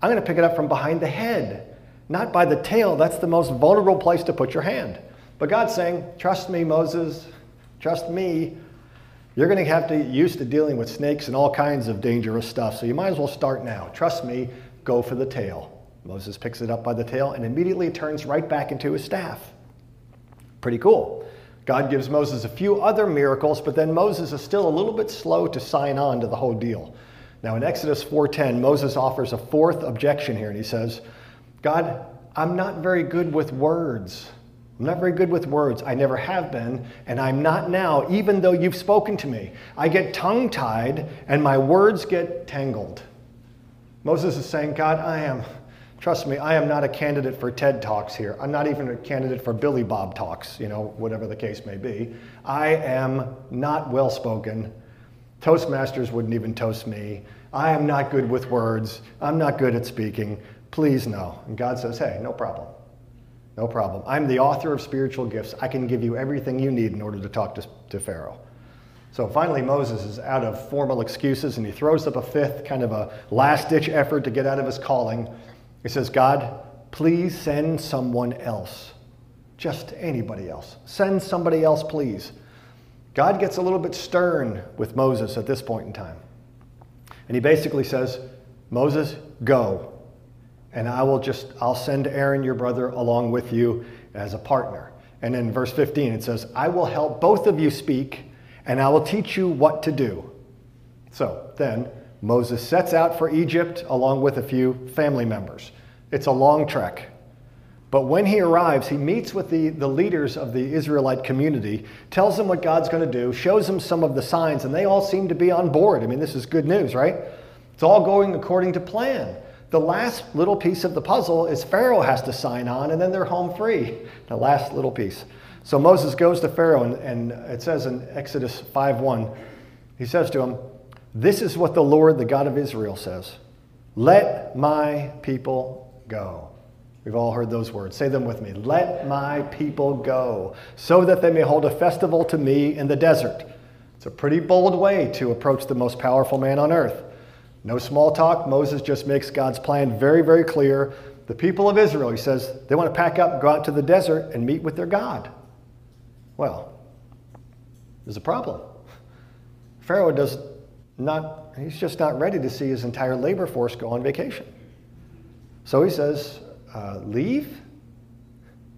I'm 0.02 0.10
going 0.10 0.20
to 0.20 0.26
pick 0.26 0.38
it 0.38 0.44
up 0.44 0.56
from 0.56 0.68
behind 0.68 1.00
the 1.00 1.08
head, 1.08 1.76
not 2.08 2.32
by 2.32 2.44
the 2.44 2.60
tail. 2.62 2.96
That's 2.96 3.18
the 3.18 3.26
most 3.26 3.52
vulnerable 3.52 3.96
place 3.96 4.22
to 4.24 4.32
put 4.32 4.54
your 4.54 4.62
hand. 4.62 4.98
But 5.38 5.48
God's 5.48 5.74
saying, 5.74 6.04
Trust 6.18 6.50
me, 6.50 6.64
Moses, 6.64 7.26
trust 7.80 8.10
me. 8.10 8.56
You're 9.36 9.46
going 9.46 9.64
to 9.64 9.70
have 9.70 9.86
to 9.88 9.96
get 9.96 10.06
used 10.08 10.38
to 10.38 10.44
dealing 10.44 10.76
with 10.76 10.88
snakes 10.88 11.28
and 11.28 11.36
all 11.36 11.54
kinds 11.54 11.86
of 11.86 12.00
dangerous 12.00 12.48
stuff, 12.48 12.78
so 12.78 12.86
you 12.86 12.94
might 12.94 13.12
as 13.12 13.18
well 13.18 13.28
start 13.28 13.64
now. 13.64 13.88
Trust 13.94 14.24
me, 14.24 14.48
go 14.84 15.02
for 15.02 15.14
the 15.14 15.24
tail. 15.24 15.86
Moses 16.04 16.36
picks 16.36 16.60
it 16.62 16.70
up 16.70 16.82
by 16.82 16.94
the 16.94 17.04
tail 17.04 17.32
and 17.32 17.44
immediately 17.44 17.90
turns 17.90 18.26
right 18.26 18.46
back 18.46 18.72
into 18.72 18.92
his 18.92 19.04
staff. 19.04 19.40
Pretty 20.60 20.78
cool. 20.78 21.26
God 21.64 21.90
gives 21.90 22.08
Moses 22.08 22.44
a 22.44 22.48
few 22.48 22.80
other 22.82 23.06
miracles, 23.06 23.60
but 23.60 23.76
then 23.76 23.92
Moses 23.92 24.32
is 24.32 24.40
still 24.40 24.66
a 24.66 24.70
little 24.70 24.92
bit 24.92 25.10
slow 25.10 25.46
to 25.46 25.60
sign 25.60 25.98
on 25.98 26.20
to 26.20 26.26
the 26.26 26.36
whole 26.36 26.54
deal. 26.54 26.94
Now 27.42 27.56
in 27.56 27.62
Exodus 27.62 28.02
4:10, 28.02 28.60
Moses 28.60 28.96
offers 28.96 29.32
a 29.32 29.38
fourth 29.38 29.82
objection 29.82 30.36
here 30.36 30.48
and 30.48 30.56
he 30.56 30.62
says, 30.62 31.00
"God, 31.62 32.04
I'm 32.36 32.56
not 32.56 32.76
very 32.78 33.02
good 33.02 33.32
with 33.32 33.52
words. 33.52 34.30
I'm 34.78 34.86
not 34.86 34.98
very 34.98 35.12
good 35.12 35.30
with 35.30 35.46
words. 35.46 35.82
I 35.84 35.94
never 35.94 36.16
have 36.16 36.50
been, 36.50 36.86
and 37.06 37.20
I'm 37.20 37.42
not 37.42 37.68
now, 37.68 38.06
even 38.08 38.40
though 38.40 38.52
you've 38.52 38.76
spoken 38.76 39.16
to 39.18 39.26
me. 39.26 39.52
I 39.76 39.88
get 39.88 40.14
tongue 40.14 40.48
tied 40.48 41.06
and 41.28 41.42
my 41.42 41.58
words 41.58 42.06
get 42.06 42.46
tangled. 42.46 43.02
Moses 44.04 44.38
is 44.38 44.46
saying, 44.46 44.72
God, 44.72 44.98
I 44.98 45.20
am 45.24 45.42
Trust 46.00 46.26
me, 46.26 46.38
I 46.38 46.54
am 46.54 46.66
not 46.66 46.82
a 46.82 46.88
candidate 46.88 47.38
for 47.38 47.50
TED 47.50 47.82
Talks 47.82 48.14
here. 48.14 48.34
I'm 48.40 48.50
not 48.50 48.66
even 48.66 48.88
a 48.88 48.96
candidate 48.96 49.44
for 49.44 49.52
Billy 49.52 49.82
Bob 49.82 50.14
Talks, 50.14 50.58
you 50.58 50.66
know, 50.66 50.94
whatever 50.96 51.26
the 51.26 51.36
case 51.36 51.66
may 51.66 51.76
be. 51.76 52.14
I 52.42 52.68
am 52.68 53.36
not 53.50 53.90
well 53.90 54.08
spoken. 54.08 54.72
Toastmasters 55.40 56.12
wouldn't 56.12 56.34
even 56.34 56.54
toast 56.54 56.86
me. 56.86 57.22
I 57.52 57.72
am 57.72 57.86
not 57.86 58.10
good 58.10 58.28
with 58.28 58.48
words. 58.50 59.02
I'm 59.20 59.38
not 59.38 59.58
good 59.58 59.74
at 59.74 59.86
speaking. 59.86 60.40
Please 60.70 61.06
no. 61.06 61.40
And 61.46 61.56
God 61.56 61.78
says, 61.78 61.98
hey, 61.98 62.18
no 62.22 62.32
problem. 62.32 62.68
No 63.56 63.66
problem. 63.66 64.02
I'm 64.06 64.26
the 64.26 64.38
author 64.38 64.72
of 64.72 64.80
spiritual 64.80 65.26
gifts. 65.26 65.54
I 65.60 65.68
can 65.68 65.86
give 65.86 66.02
you 66.02 66.16
everything 66.16 66.58
you 66.58 66.70
need 66.70 66.92
in 66.92 67.02
order 67.02 67.20
to 67.20 67.28
talk 67.28 67.54
to, 67.56 67.66
to 67.90 67.98
Pharaoh. 67.98 68.38
So 69.12 69.26
finally, 69.26 69.60
Moses 69.60 70.04
is 70.04 70.18
out 70.20 70.44
of 70.44 70.68
formal 70.70 71.00
excuses 71.00 71.56
and 71.56 71.66
he 71.66 71.72
throws 71.72 72.06
up 72.06 72.16
a 72.16 72.22
fifth, 72.22 72.64
kind 72.64 72.82
of 72.82 72.92
a 72.92 73.12
last 73.30 73.68
ditch 73.68 73.88
effort 73.88 74.22
to 74.24 74.30
get 74.30 74.46
out 74.46 74.60
of 74.60 74.66
his 74.66 74.78
calling. 74.78 75.28
He 75.82 75.88
says, 75.88 76.08
God, 76.08 76.60
please 76.92 77.36
send 77.36 77.80
someone 77.80 78.34
else. 78.34 78.92
Just 79.56 79.94
anybody 79.96 80.48
else. 80.48 80.76
Send 80.84 81.20
somebody 81.20 81.64
else, 81.64 81.82
please. 81.82 82.32
God 83.14 83.40
gets 83.40 83.56
a 83.56 83.62
little 83.62 83.78
bit 83.78 83.94
stern 83.94 84.62
with 84.76 84.94
Moses 84.94 85.36
at 85.36 85.46
this 85.46 85.60
point 85.60 85.86
in 85.86 85.92
time. 85.92 86.16
And 87.28 87.34
he 87.34 87.40
basically 87.40 87.84
says, 87.84 88.18
Moses, 88.70 89.16
go. 89.44 89.92
And 90.72 90.88
I 90.88 91.02
will 91.02 91.18
just, 91.18 91.52
I'll 91.60 91.74
send 91.74 92.06
Aaron, 92.06 92.42
your 92.42 92.54
brother, 92.54 92.88
along 92.88 93.30
with 93.30 93.52
you 93.52 93.84
as 94.14 94.34
a 94.34 94.38
partner. 94.38 94.92
And 95.22 95.34
in 95.34 95.52
verse 95.52 95.72
15, 95.72 96.12
it 96.12 96.22
says, 96.22 96.46
I 96.54 96.68
will 96.68 96.86
help 96.86 97.20
both 97.20 97.46
of 97.46 97.58
you 97.58 97.70
speak, 97.70 98.24
and 98.64 98.80
I 98.80 98.88
will 98.88 99.02
teach 99.02 99.36
you 99.36 99.48
what 99.48 99.82
to 99.82 99.92
do. 99.92 100.30
So 101.10 101.52
then, 101.56 101.88
Moses 102.22 102.66
sets 102.66 102.94
out 102.94 103.18
for 103.18 103.30
Egypt 103.30 103.84
along 103.88 104.22
with 104.22 104.38
a 104.38 104.42
few 104.42 104.88
family 104.94 105.24
members. 105.24 105.72
It's 106.12 106.26
a 106.26 106.32
long 106.32 106.66
trek. 106.66 107.09
But 107.90 108.02
when 108.02 108.24
he 108.24 108.40
arrives, 108.40 108.88
he 108.88 108.96
meets 108.96 109.34
with 109.34 109.50
the, 109.50 109.70
the 109.70 109.88
leaders 109.88 110.36
of 110.36 110.52
the 110.52 110.72
Israelite 110.72 111.24
community, 111.24 111.86
tells 112.10 112.36
them 112.36 112.46
what 112.46 112.62
God's 112.62 112.88
going 112.88 113.04
to 113.04 113.10
do, 113.10 113.32
shows 113.32 113.66
them 113.66 113.80
some 113.80 114.04
of 114.04 114.14
the 114.14 114.22
signs, 114.22 114.64
and 114.64 114.74
they 114.74 114.84
all 114.84 115.02
seem 115.02 115.28
to 115.28 115.34
be 115.34 115.50
on 115.50 115.70
board. 115.72 116.02
I 116.04 116.06
mean, 116.06 116.20
this 116.20 116.34
is 116.34 116.46
good 116.46 116.66
news, 116.66 116.94
right? 116.94 117.16
It's 117.74 117.82
all 117.82 118.04
going 118.04 118.34
according 118.34 118.74
to 118.74 118.80
plan. 118.80 119.36
The 119.70 119.80
last 119.80 120.24
little 120.34 120.56
piece 120.56 120.84
of 120.84 120.94
the 120.94 121.02
puzzle 121.02 121.46
is 121.46 121.64
Pharaoh 121.64 122.02
has 122.02 122.22
to 122.22 122.32
sign 122.32 122.68
on, 122.68 122.92
and 122.92 123.00
then 123.00 123.10
they're 123.10 123.24
home 123.24 123.56
free. 123.56 123.98
The 124.28 124.36
last 124.36 124.72
little 124.72 124.92
piece. 124.92 125.24
So 125.64 125.78
Moses 125.78 126.14
goes 126.14 126.40
to 126.40 126.48
Pharaoh, 126.48 126.84
and, 126.84 126.94
and 126.94 127.32
it 127.50 127.62
says 127.62 127.86
in 127.86 128.06
Exodus 128.10 128.62
5:1, 128.74 129.36
he 129.98 130.06
says 130.06 130.30
to 130.30 130.40
him, 130.40 130.56
this 131.14 131.42
is 131.42 131.58
what 131.58 131.74
the 131.74 131.82
Lord, 131.82 132.18
the 132.18 132.24
God 132.24 132.46
of 132.46 132.56
Israel, 132.56 132.96
says 132.96 133.36
Let 133.96 134.56
my 134.56 135.12
people 135.22 136.02
go. 136.06 136.49
We've 137.04 137.14
all 137.14 137.32
heard 137.32 137.50
those 137.50 137.72
words. 137.72 137.96
Say 137.96 138.08
them 138.08 138.24
with 138.24 138.42
me. 138.42 138.52
Let 138.52 139.06
my 139.08 139.40
people 139.42 139.94
go, 139.94 140.54
so 140.76 141.04
that 141.04 141.22
they 141.22 141.30
may 141.30 141.40
hold 141.40 141.64
a 141.64 141.70
festival 141.70 142.24
to 142.26 142.36
me 142.36 142.76
in 142.76 142.88
the 142.88 142.96
desert. 142.96 143.46
It's 143.96 144.06
a 144.06 144.10
pretty 144.10 144.40
bold 144.40 144.78
way 144.78 145.10
to 145.14 145.30
approach 145.30 145.66
the 145.66 145.74
most 145.74 145.98
powerful 145.98 146.38
man 146.38 146.58
on 146.58 146.72
earth. 146.72 147.02
No 147.64 147.78
small 147.78 148.12
talk. 148.12 148.48
Moses 148.48 148.80
just 148.82 149.06
makes 149.06 149.30
God's 149.30 149.58
plan 149.58 149.98
very, 149.98 150.22
very 150.22 150.44
clear. 150.44 150.94
The 151.26 151.34
people 151.34 151.68
of 151.68 151.78
Israel, 151.78 152.10
he 152.10 152.16
says, 152.16 152.50
they 152.68 152.74
want 152.74 152.88
to 152.88 152.94
pack 152.94 153.18
up, 153.18 153.40
go 153.40 153.48
out 153.48 153.64
to 153.66 153.70
the 153.70 153.82
desert, 153.82 154.32
and 154.34 154.44
meet 154.44 154.62
with 154.62 154.76
their 154.76 154.86
God. 154.86 155.30
Well, 156.36 156.80
there's 158.04 158.16
a 158.16 158.22
problem. 158.22 158.62
Pharaoh 159.80 160.12
does 160.12 160.38
not, 160.98 161.54
he's 161.58 161.78
just 161.78 161.98
not 161.98 162.18
ready 162.18 162.38
to 162.38 162.50
see 162.50 162.68
his 162.68 162.84
entire 162.84 163.16
labor 163.16 163.46
force 163.46 163.76
go 163.76 163.90
on 163.90 164.02
vacation. 164.02 164.46
So 165.64 165.82
he 165.82 165.90
says, 165.90 166.40
uh, 166.74 167.00
Leave? 167.04 167.60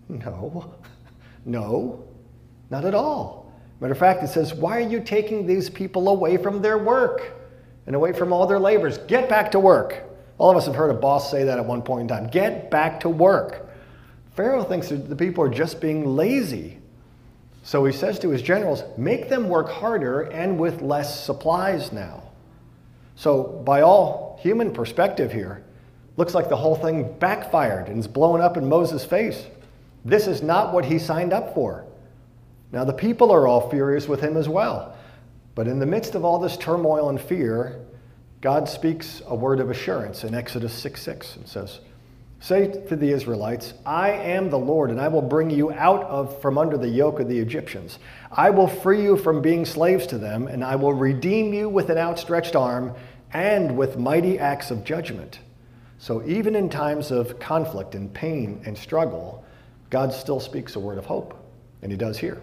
No, 0.09 0.75
no, 1.45 2.05
not 2.71 2.85
at 2.85 2.95
all. 2.95 3.53
Matter 3.81 3.93
of 3.93 3.99
fact, 3.99 4.23
it 4.23 4.29
says, 4.29 4.55
Why 4.55 4.79
are 4.79 4.89
you 4.89 5.01
taking 5.01 5.47
these 5.47 5.69
people 5.69 6.09
away 6.09 6.37
from 6.37 6.63
their 6.63 6.79
work 6.79 7.33
and 7.87 7.97
away 7.97 8.13
from 8.13 8.33
all 8.33 8.47
their 8.47 8.61
labors? 8.61 8.99
Get 8.99 9.29
back 9.29 9.51
to 9.53 9.61
work. 9.61 10.05
All 10.39 10.51
of 10.51 10.57
us 10.57 10.67
have 10.67 10.75
heard 10.75 10.91
a 10.91 10.95
boss 10.95 11.31
say 11.31 11.45
that 11.45 11.59
at 11.59 11.65
one 11.65 11.83
point 11.83 12.03
in 12.03 12.09
time. 12.09 12.29
Get 12.29 12.71
back 12.71 13.01
to 13.01 13.09
work. 13.09 13.69
Pharaoh 14.35 14.65
thinks 14.65 14.89
that 14.89 15.09
the 15.09 15.17
people 15.17 15.45
are 15.45 15.49
just 15.49 15.81
being 15.81 16.17
lazy. 16.17 16.79
So 17.65 17.85
he 17.85 17.93
says 17.93 18.19
to 18.21 18.31
his 18.31 18.43
generals, 18.43 18.83
make 18.97 19.29
them 19.29 19.49
work 19.49 19.69
harder 19.69 20.23
and 20.23 20.59
with 20.59 20.83
less 20.83 21.25
supplies 21.25 21.93
now. 21.93 22.23
So, 23.15 23.45
by 23.45 23.83
all 23.83 24.39
human 24.43 24.73
perspective 24.73 25.33
here, 25.33 25.65
looks 26.17 26.35
like 26.35 26.49
the 26.49 26.57
whole 26.57 26.77
thing 26.77 27.17
backfired 27.19 27.89
and 27.89 27.99
is 27.99 28.09
blowing 28.09 28.43
up 28.43 28.57
in 28.57 28.69
Moses' 28.69 29.05
face. 29.05 29.47
This 30.05 30.27
is 30.27 30.43
not 30.43 30.73
what 30.73 30.85
he 30.85 30.99
signed 30.99 31.33
up 31.33 31.55
for. 31.55 31.85
Now, 32.73 32.85
the 32.85 32.93
people 32.93 33.31
are 33.31 33.47
all 33.47 33.71
furious 33.71 34.09
with 34.09 34.21
him 34.21 34.37
as 34.37 34.49
well. 34.49 34.97
But 35.55 35.69
in 35.69 35.79
the 35.79 35.87
midst 35.87 36.15
of 36.15 36.25
all 36.25 36.39
this 36.39 36.57
turmoil 36.57 37.11
and 37.11 37.21
fear, 37.21 37.81
God 38.41 38.69
speaks 38.69 39.23
a 39.27 39.35
word 39.35 39.61
of 39.61 39.71
assurance 39.71 40.25
in 40.25 40.35
Exodus 40.35 40.73
6 40.73 41.01
6 41.01 41.37
and 41.37 41.47
says, 41.49 41.81
Say 42.41 42.67
to 42.89 42.97
the 42.97 43.13
Israelites, 43.13 43.73
I 43.87 44.11
am 44.11 44.51
the 44.51 44.59
Lord, 44.59 44.91
and 44.91 45.01
I 45.01 45.07
will 45.07 45.23
bring 45.23 45.49
you 45.49 45.71
out 45.71 46.03
of 46.05 46.41
from 46.43 46.59
under 46.59 46.77
the 46.77 46.89
yoke 46.89 47.21
of 47.21 47.29
the 47.29 47.39
Egyptians. 47.39 48.01
I 48.33 48.51
will 48.51 48.67
free 48.67 49.01
you 49.01 49.17
from 49.17 49.43
being 49.43 49.65
slaves 49.65 50.09
to 50.09 50.19
them, 50.19 50.49
and 50.49 50.65
I 50.65 50.75
will 50.75 50.93
redeem 50.93 51.55
you 51.55 51.69
with 51.69 51.89
an 51.89 51.99
outstretched 51.99 52.57
arm 52.57 52.95
and 53.33 53.77
with 53.77 53.97
mighty 53.97 54.41
acts 54.41 54.73
of 54.73 54.83
judgment. 54.83 55.39
So 56.03 56.21
even 56.27 56.57
in 56.57 56.69
times 56.69 57.13
of 57.13 57.39
conflict 57.39 57.95
and 57.95 58.13
pain 58.13 58.61
and 58.67 58.77
struggle, 58.77 59.45
God 59.89 60.13
still 60.13 60.41
speaks 60.41 60.75
a 60.75 60.81
word 60.81 60.99
of 60.99 61.07
hope, 61.07 61.41
and 61.81 61.93
he 61.93 61.97
does 61.97 62.19
here. 62.19 62.43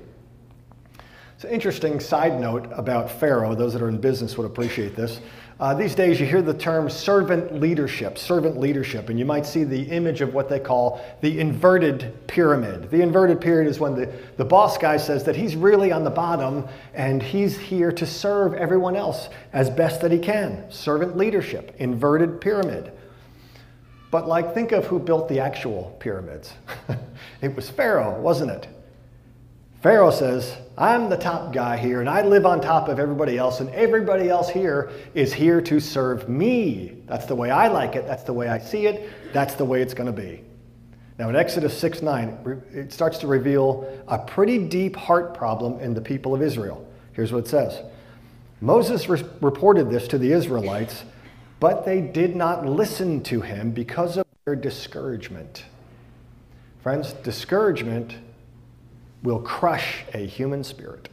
It's 1.35 1.43
an 1.43 1.49
interesting 1.49 1.99
side 1.99 2.39
note 2.39 2.69
about 2.71 3.11
Pharaoh. 3.11 3.53
Those 3.55 3.73
that 3.73 3.81
are 3.81 3.89
in 3.89 3.97
business 3.97 4.37
would 4.37 4.45
appreciate 4.45 4.95
this. 4.95 5.19
Uh, 5.59 5.73
these 5.73 5.93
days, 5.93 6.21
you 6.21 6.25
hear 6.25 6.41
the 6.41 6.53
term 6.53 6.89
servant 6.89 7.59
leadership, 7.59 8.17
servant 8.17 8.57
leadership, 8.57 9.09
and 9.09 9.19
you 9.19 9.25
might 9.25 9.45
see 9.45 9.65
the 9.65 9.81
image 9.89 10.21
of 10.21 10.33
what 10.33 10.47
they 10.47 10.61
call 10.61 11.01
the 11.19 11.37
inverted 11.37 12.13
pyramid. 12.27 12.89
The 12.89 13.01
inverted 13.01 13.41
pyramid 13.41 13.69
is 13.69 13.77
when 13.77 13.93
the, 13.93 14.09
the 14.37 14.45
boss 14.45 14.77
guy 14.77 14.95
says 14.95 15.25
that 15.25 15.35
he's 15.35 15.57
really 15.57 15.91
on 15.91 16.05
the 16.05 16.09
bottom 16.09 16.65
and 16.93 17.21
he's 17.21 17.57
here 17.57 17.91
to 17.91 18.05
serve 18.05 18.53
everyone 18.53 18.95
else 18.95 19.27
as 19.51 19.69
best 19.69 19.99
that 19.99 20.13
he 20.13 20.19
can. 20.19 20.71
Servant 20.71 21.17
leadership, 21.17 21.75
inverted 21.77 22.39
pyramid. 22.39 22.93
But, 24.11 24.27
like, 24.27 24.53
think 24.53 24.71
of 24.71 24.85
who 24.85 24.99
built 24.99 25.29
the 25.29 25.39
actual 25.39 25.95
pyramids. 25.99 26.53
it 27.41 27.55
was 27.55 27.69
Pharaoh, 27.69 28.19
wasn't 28.19 28.51
it? 28.51 28.67
Pharaoh 29.81 30.11
says, 30.11 30.57
I'm 30.77 31.09
the 31.09 31.17
top 31.17 31.53
guy 31.53 31.77
here 31.77 32.01
and 32.01 32.09
I 32.09 32.21
live 32.23 32.45
on 32.45 32.59
top 32.59 32.89
of 32.89 32.99
everybody 32.99 33.37
else, 33.37 33.61
and 33.61 33.69
everybody 33.69 34.27
else 34.27 34.49
here 34.49 34.91
is 35.13 35.31
here 35.31 35.61
to 35.61 35.79
serve 35.79 36.27
me. 36.27 36.97
That's 37.05 37.25
the 37.25 37.35
way 37.35 37.49
I 37.49 37.69
like 37.69 37.95
it. 37.95 38.05
That's 38.05 38.23
the 38.23 38.33
way 38.33 38.49
I 38.49 38.59
see 38.59 38.87
it. 38.87 39.09
That's 39.31 39.55
the 39.55 39.63
way 39.63 39.81
it's 39.81 39.93
going 39.93 40.13
to 40.13 40.21
be. 40.21 40.43
Now, 41.17 41.29
in 41.29 41.35
Exodus 41.35 41.77
6 41.77 42.01
9, 42.01 42.63
it 42.73 42.93
starts 42.93 43.19
to 43.19 43.27
reveal 43.27 44.03
a 44.07 44.17
pretty 44.17 44.57
deep 44.57 44.95
heart 44.95 45.33
problem 45.33 45.79
in 45.79 45.93
the 45.93 46.01
people 46.01 46.33
of 46.33 46.41
Israel. 46.41 46.85
Here's 47.13 47.31
what 47.31 47.39
it 47.39 47.47
says 47.47 47.81
Moses 48.61 49.07
re- 49.07 49.23
reported 49.41 49.89
this 49.89 50.09
to 50.09 50.17
the 50.17 50.31
Israelites, 50.31 51.03
but 51.59 51.85
they 51.85 52.01
did 52.01 52.35
not 52.35 52.65
listen 52.65 53.21
to 53.23 53.41
him 53.41 53.71
because 53.71 54.17
of 54.17 54.25
their 54.45 54.55
discouragement. 54.55 55.65
Friends, 56.81 57.13
discouragement 57.13 58.15
will 59.23 59.39
crush 59.39 60.05
a 60.13 60.25
human 60.25 60.63
spirit. 60.63 61.09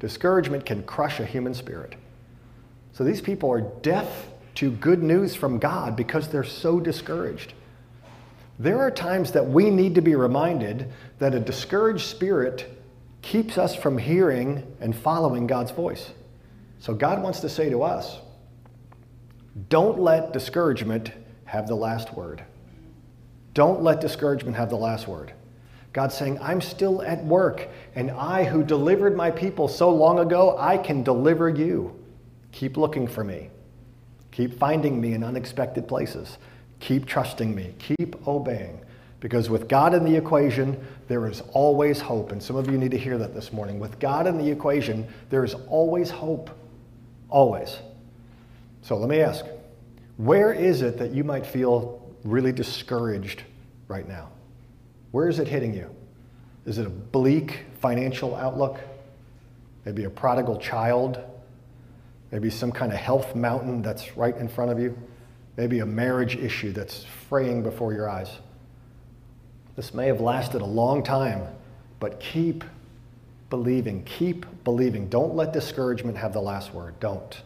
Discouragement 0.00 0.66
can 0.66 0.82
crush 0.82 1.20
a 1.20 1.24
human 1.24 1.54
spirit. 1.54 1.94
So 2.92 3.04
these 3.04 3.20
people 3.20 3.50
are 3.50 3.60
deaf 3.60 4.26
to 4.56 4.70
good 4.70 5.02
news 5.02 5.34
from 5.34 5.58
God 5.58 5.96
because 5.96 6.28
they're 6.28 6.44
so 6.44 6.80
discouraged. 6.80 7.54
There 8.58 8.80
are 8.80 8.90
times 8.90 9.32
that 9.32 9.46
we 9.46 9.70
need 9.70 9.94
to 9.94 10.02
be 10.02 10.14
reminded 10.14 10.92
that 11.18 11.34
a 11.34 11.40
discouraged 11.40 12.04
spirit 12.04 12.68
keeps 13.22 13.56
us 13.56 13.74
from 13.74 13.96
hearing 13.96 14.62
and 14.80 14.94
following 14.94 15.46
God's 15.46 15.70
voice. 15.70 16.10
So 16.80 16.92
God 16.92 17.22
wants 17.22 17.40
to 17.40 17.48
say 17.48 17.70
to 17.70 17.82
us, 17.82 18.18
don't 19.68 19.98
let 19.98 20.32
discouragement 20.32 21.12
have 21.44 21.68
the 21.68 21.74
last 21.74 22.14
word. 22.14 22.44
Don't 23.54 23.82
let 23.82 24.00
discouragement 24.00 24.56
have 24.56 24.70
the 24.70 24.76
last 24.76 25.06
word. 25.06 25.32
God's 25.92 26.14
saying, 26.14 26.38
I'm 26.40 26.62
still 26.62 27.02
at 27.02 27.22
work, 27.24 27.68
and 27.94 28.10
I, 28.10 28.44
who 28.44 28.64
delivered 28.64 29.14
my 29.14 29.30
people 29.30 29.68
so 29.68 29.90
long 29.90 30.20
ago, 30.20 30.56
I 30.58 30.78
can 30.78 31.02
deliver 31.02 31.50
you. 31.50 31.94
Keep 32.52 32.78
looking 32.78 33.06
for 33.06 33.22
me. 33.22 33.50
Keep 34.30 34.58
finding 34.58 34.98
me 35.00 35.12
in 35.12 35.22
unexpected 35.22 35.86
places. 35.86 36.38
Keep 36.80 37.04
trusting 37.04 37.54
me. 37.54 37.74
Keep 37.78 38.26
obeying. 38.26 38.80
Because 39.20 39.50
with 39.50 39.68
God 39.68 39.92
in 39.92 40.02
the 40.04 40.16
equation, 40.16 40.82
there 41.06 41.28
is 41.28 41.42
always 41.52 42.00
hope. 42.00 42.32
And 42.32 42.42
some 42.42 42.56
of 42.56 42.70
you 42.70 42.78
need 42.78 42.90
to 42.90 42.98
hear 42.98 43.18
that 43.18 43.34
this 43.34 43.52
morning. 43.52 43.78
With 43.78 43.98
God 44.00 44.26
in 44.26 44.38
the 44.38 44.50
equation, 44.50 45.06
there 45.28 45.44
is 45.44 45.54
always 45.68 46.10
hope. 46.10 46.50
Always. 47.28 47.76
So 48.82 48.96
let 48.96 49.08
me 49.08 49.20
ask 49.20 49.44
where 50.16 50.52
is 50.52 50.82
it 50.82 50.98
that 50.98 51.12
you 51.12 51.24
might 51.24 51.46
feel 51.46 52.02
really 52.24 52.52
discouraged 52.52 53.42
right 53.88 54.06
now? 54.06 54.28
Where 55.12 55.28
is 55.28 55.38
it 55.38 55.48
hitting 55.48 55.74
you? 55.74 55.88
Is 56.66 56.78
it 56.78 56.86
a 56.86 56.90
bleak 56.90 57.60
financial 57.80 58.34
outlook? 58.34 58.80
Maybe 59.84 60.04
a 60.04 60.10
prodigal 60.10 60.58
child? 60.58 61.18
Maybe 62.30 62.50
some 62.50 62.72
kind 62.72 62.92
of 62.92 62.98
health 62.98 63.34
mountain 63.34 63.82
that's 63.82 64.16
right 64.16 64.36
in 64.36 64.48
front 64.48 64.70
of 64.70 64.78
you? 64.78 64.96
Maybe 65.56 65.80
a 65.80 65.86
marriage 65.86 66.36
issue 66.36 66.72
that's 66.72 67.04
fraying 67.28 67.62
before 67.62 67.92
your 67.92 68.08
eyes? 68.08 68.30
This 69.76 69.92
may 69.94 70.06
have 70.06 70.20
lasted 70.20 70.62
a 70.62 70.66
long 70.66 71.02
time, 71.02 71.46
but 72.00 72.20
keep 72.20 72.64
believing. 73.50 74.02
Keep 74.04 74.46
believing. 74.64 75.08
Don't 75.08 75.34
let 75.34 75.52
discouragement 75.52 76.16
have 76.16 76.32
the 76.32 76.40
last 76.40 76.72
word. 76.72 76.98
Don't. 77.00 77.42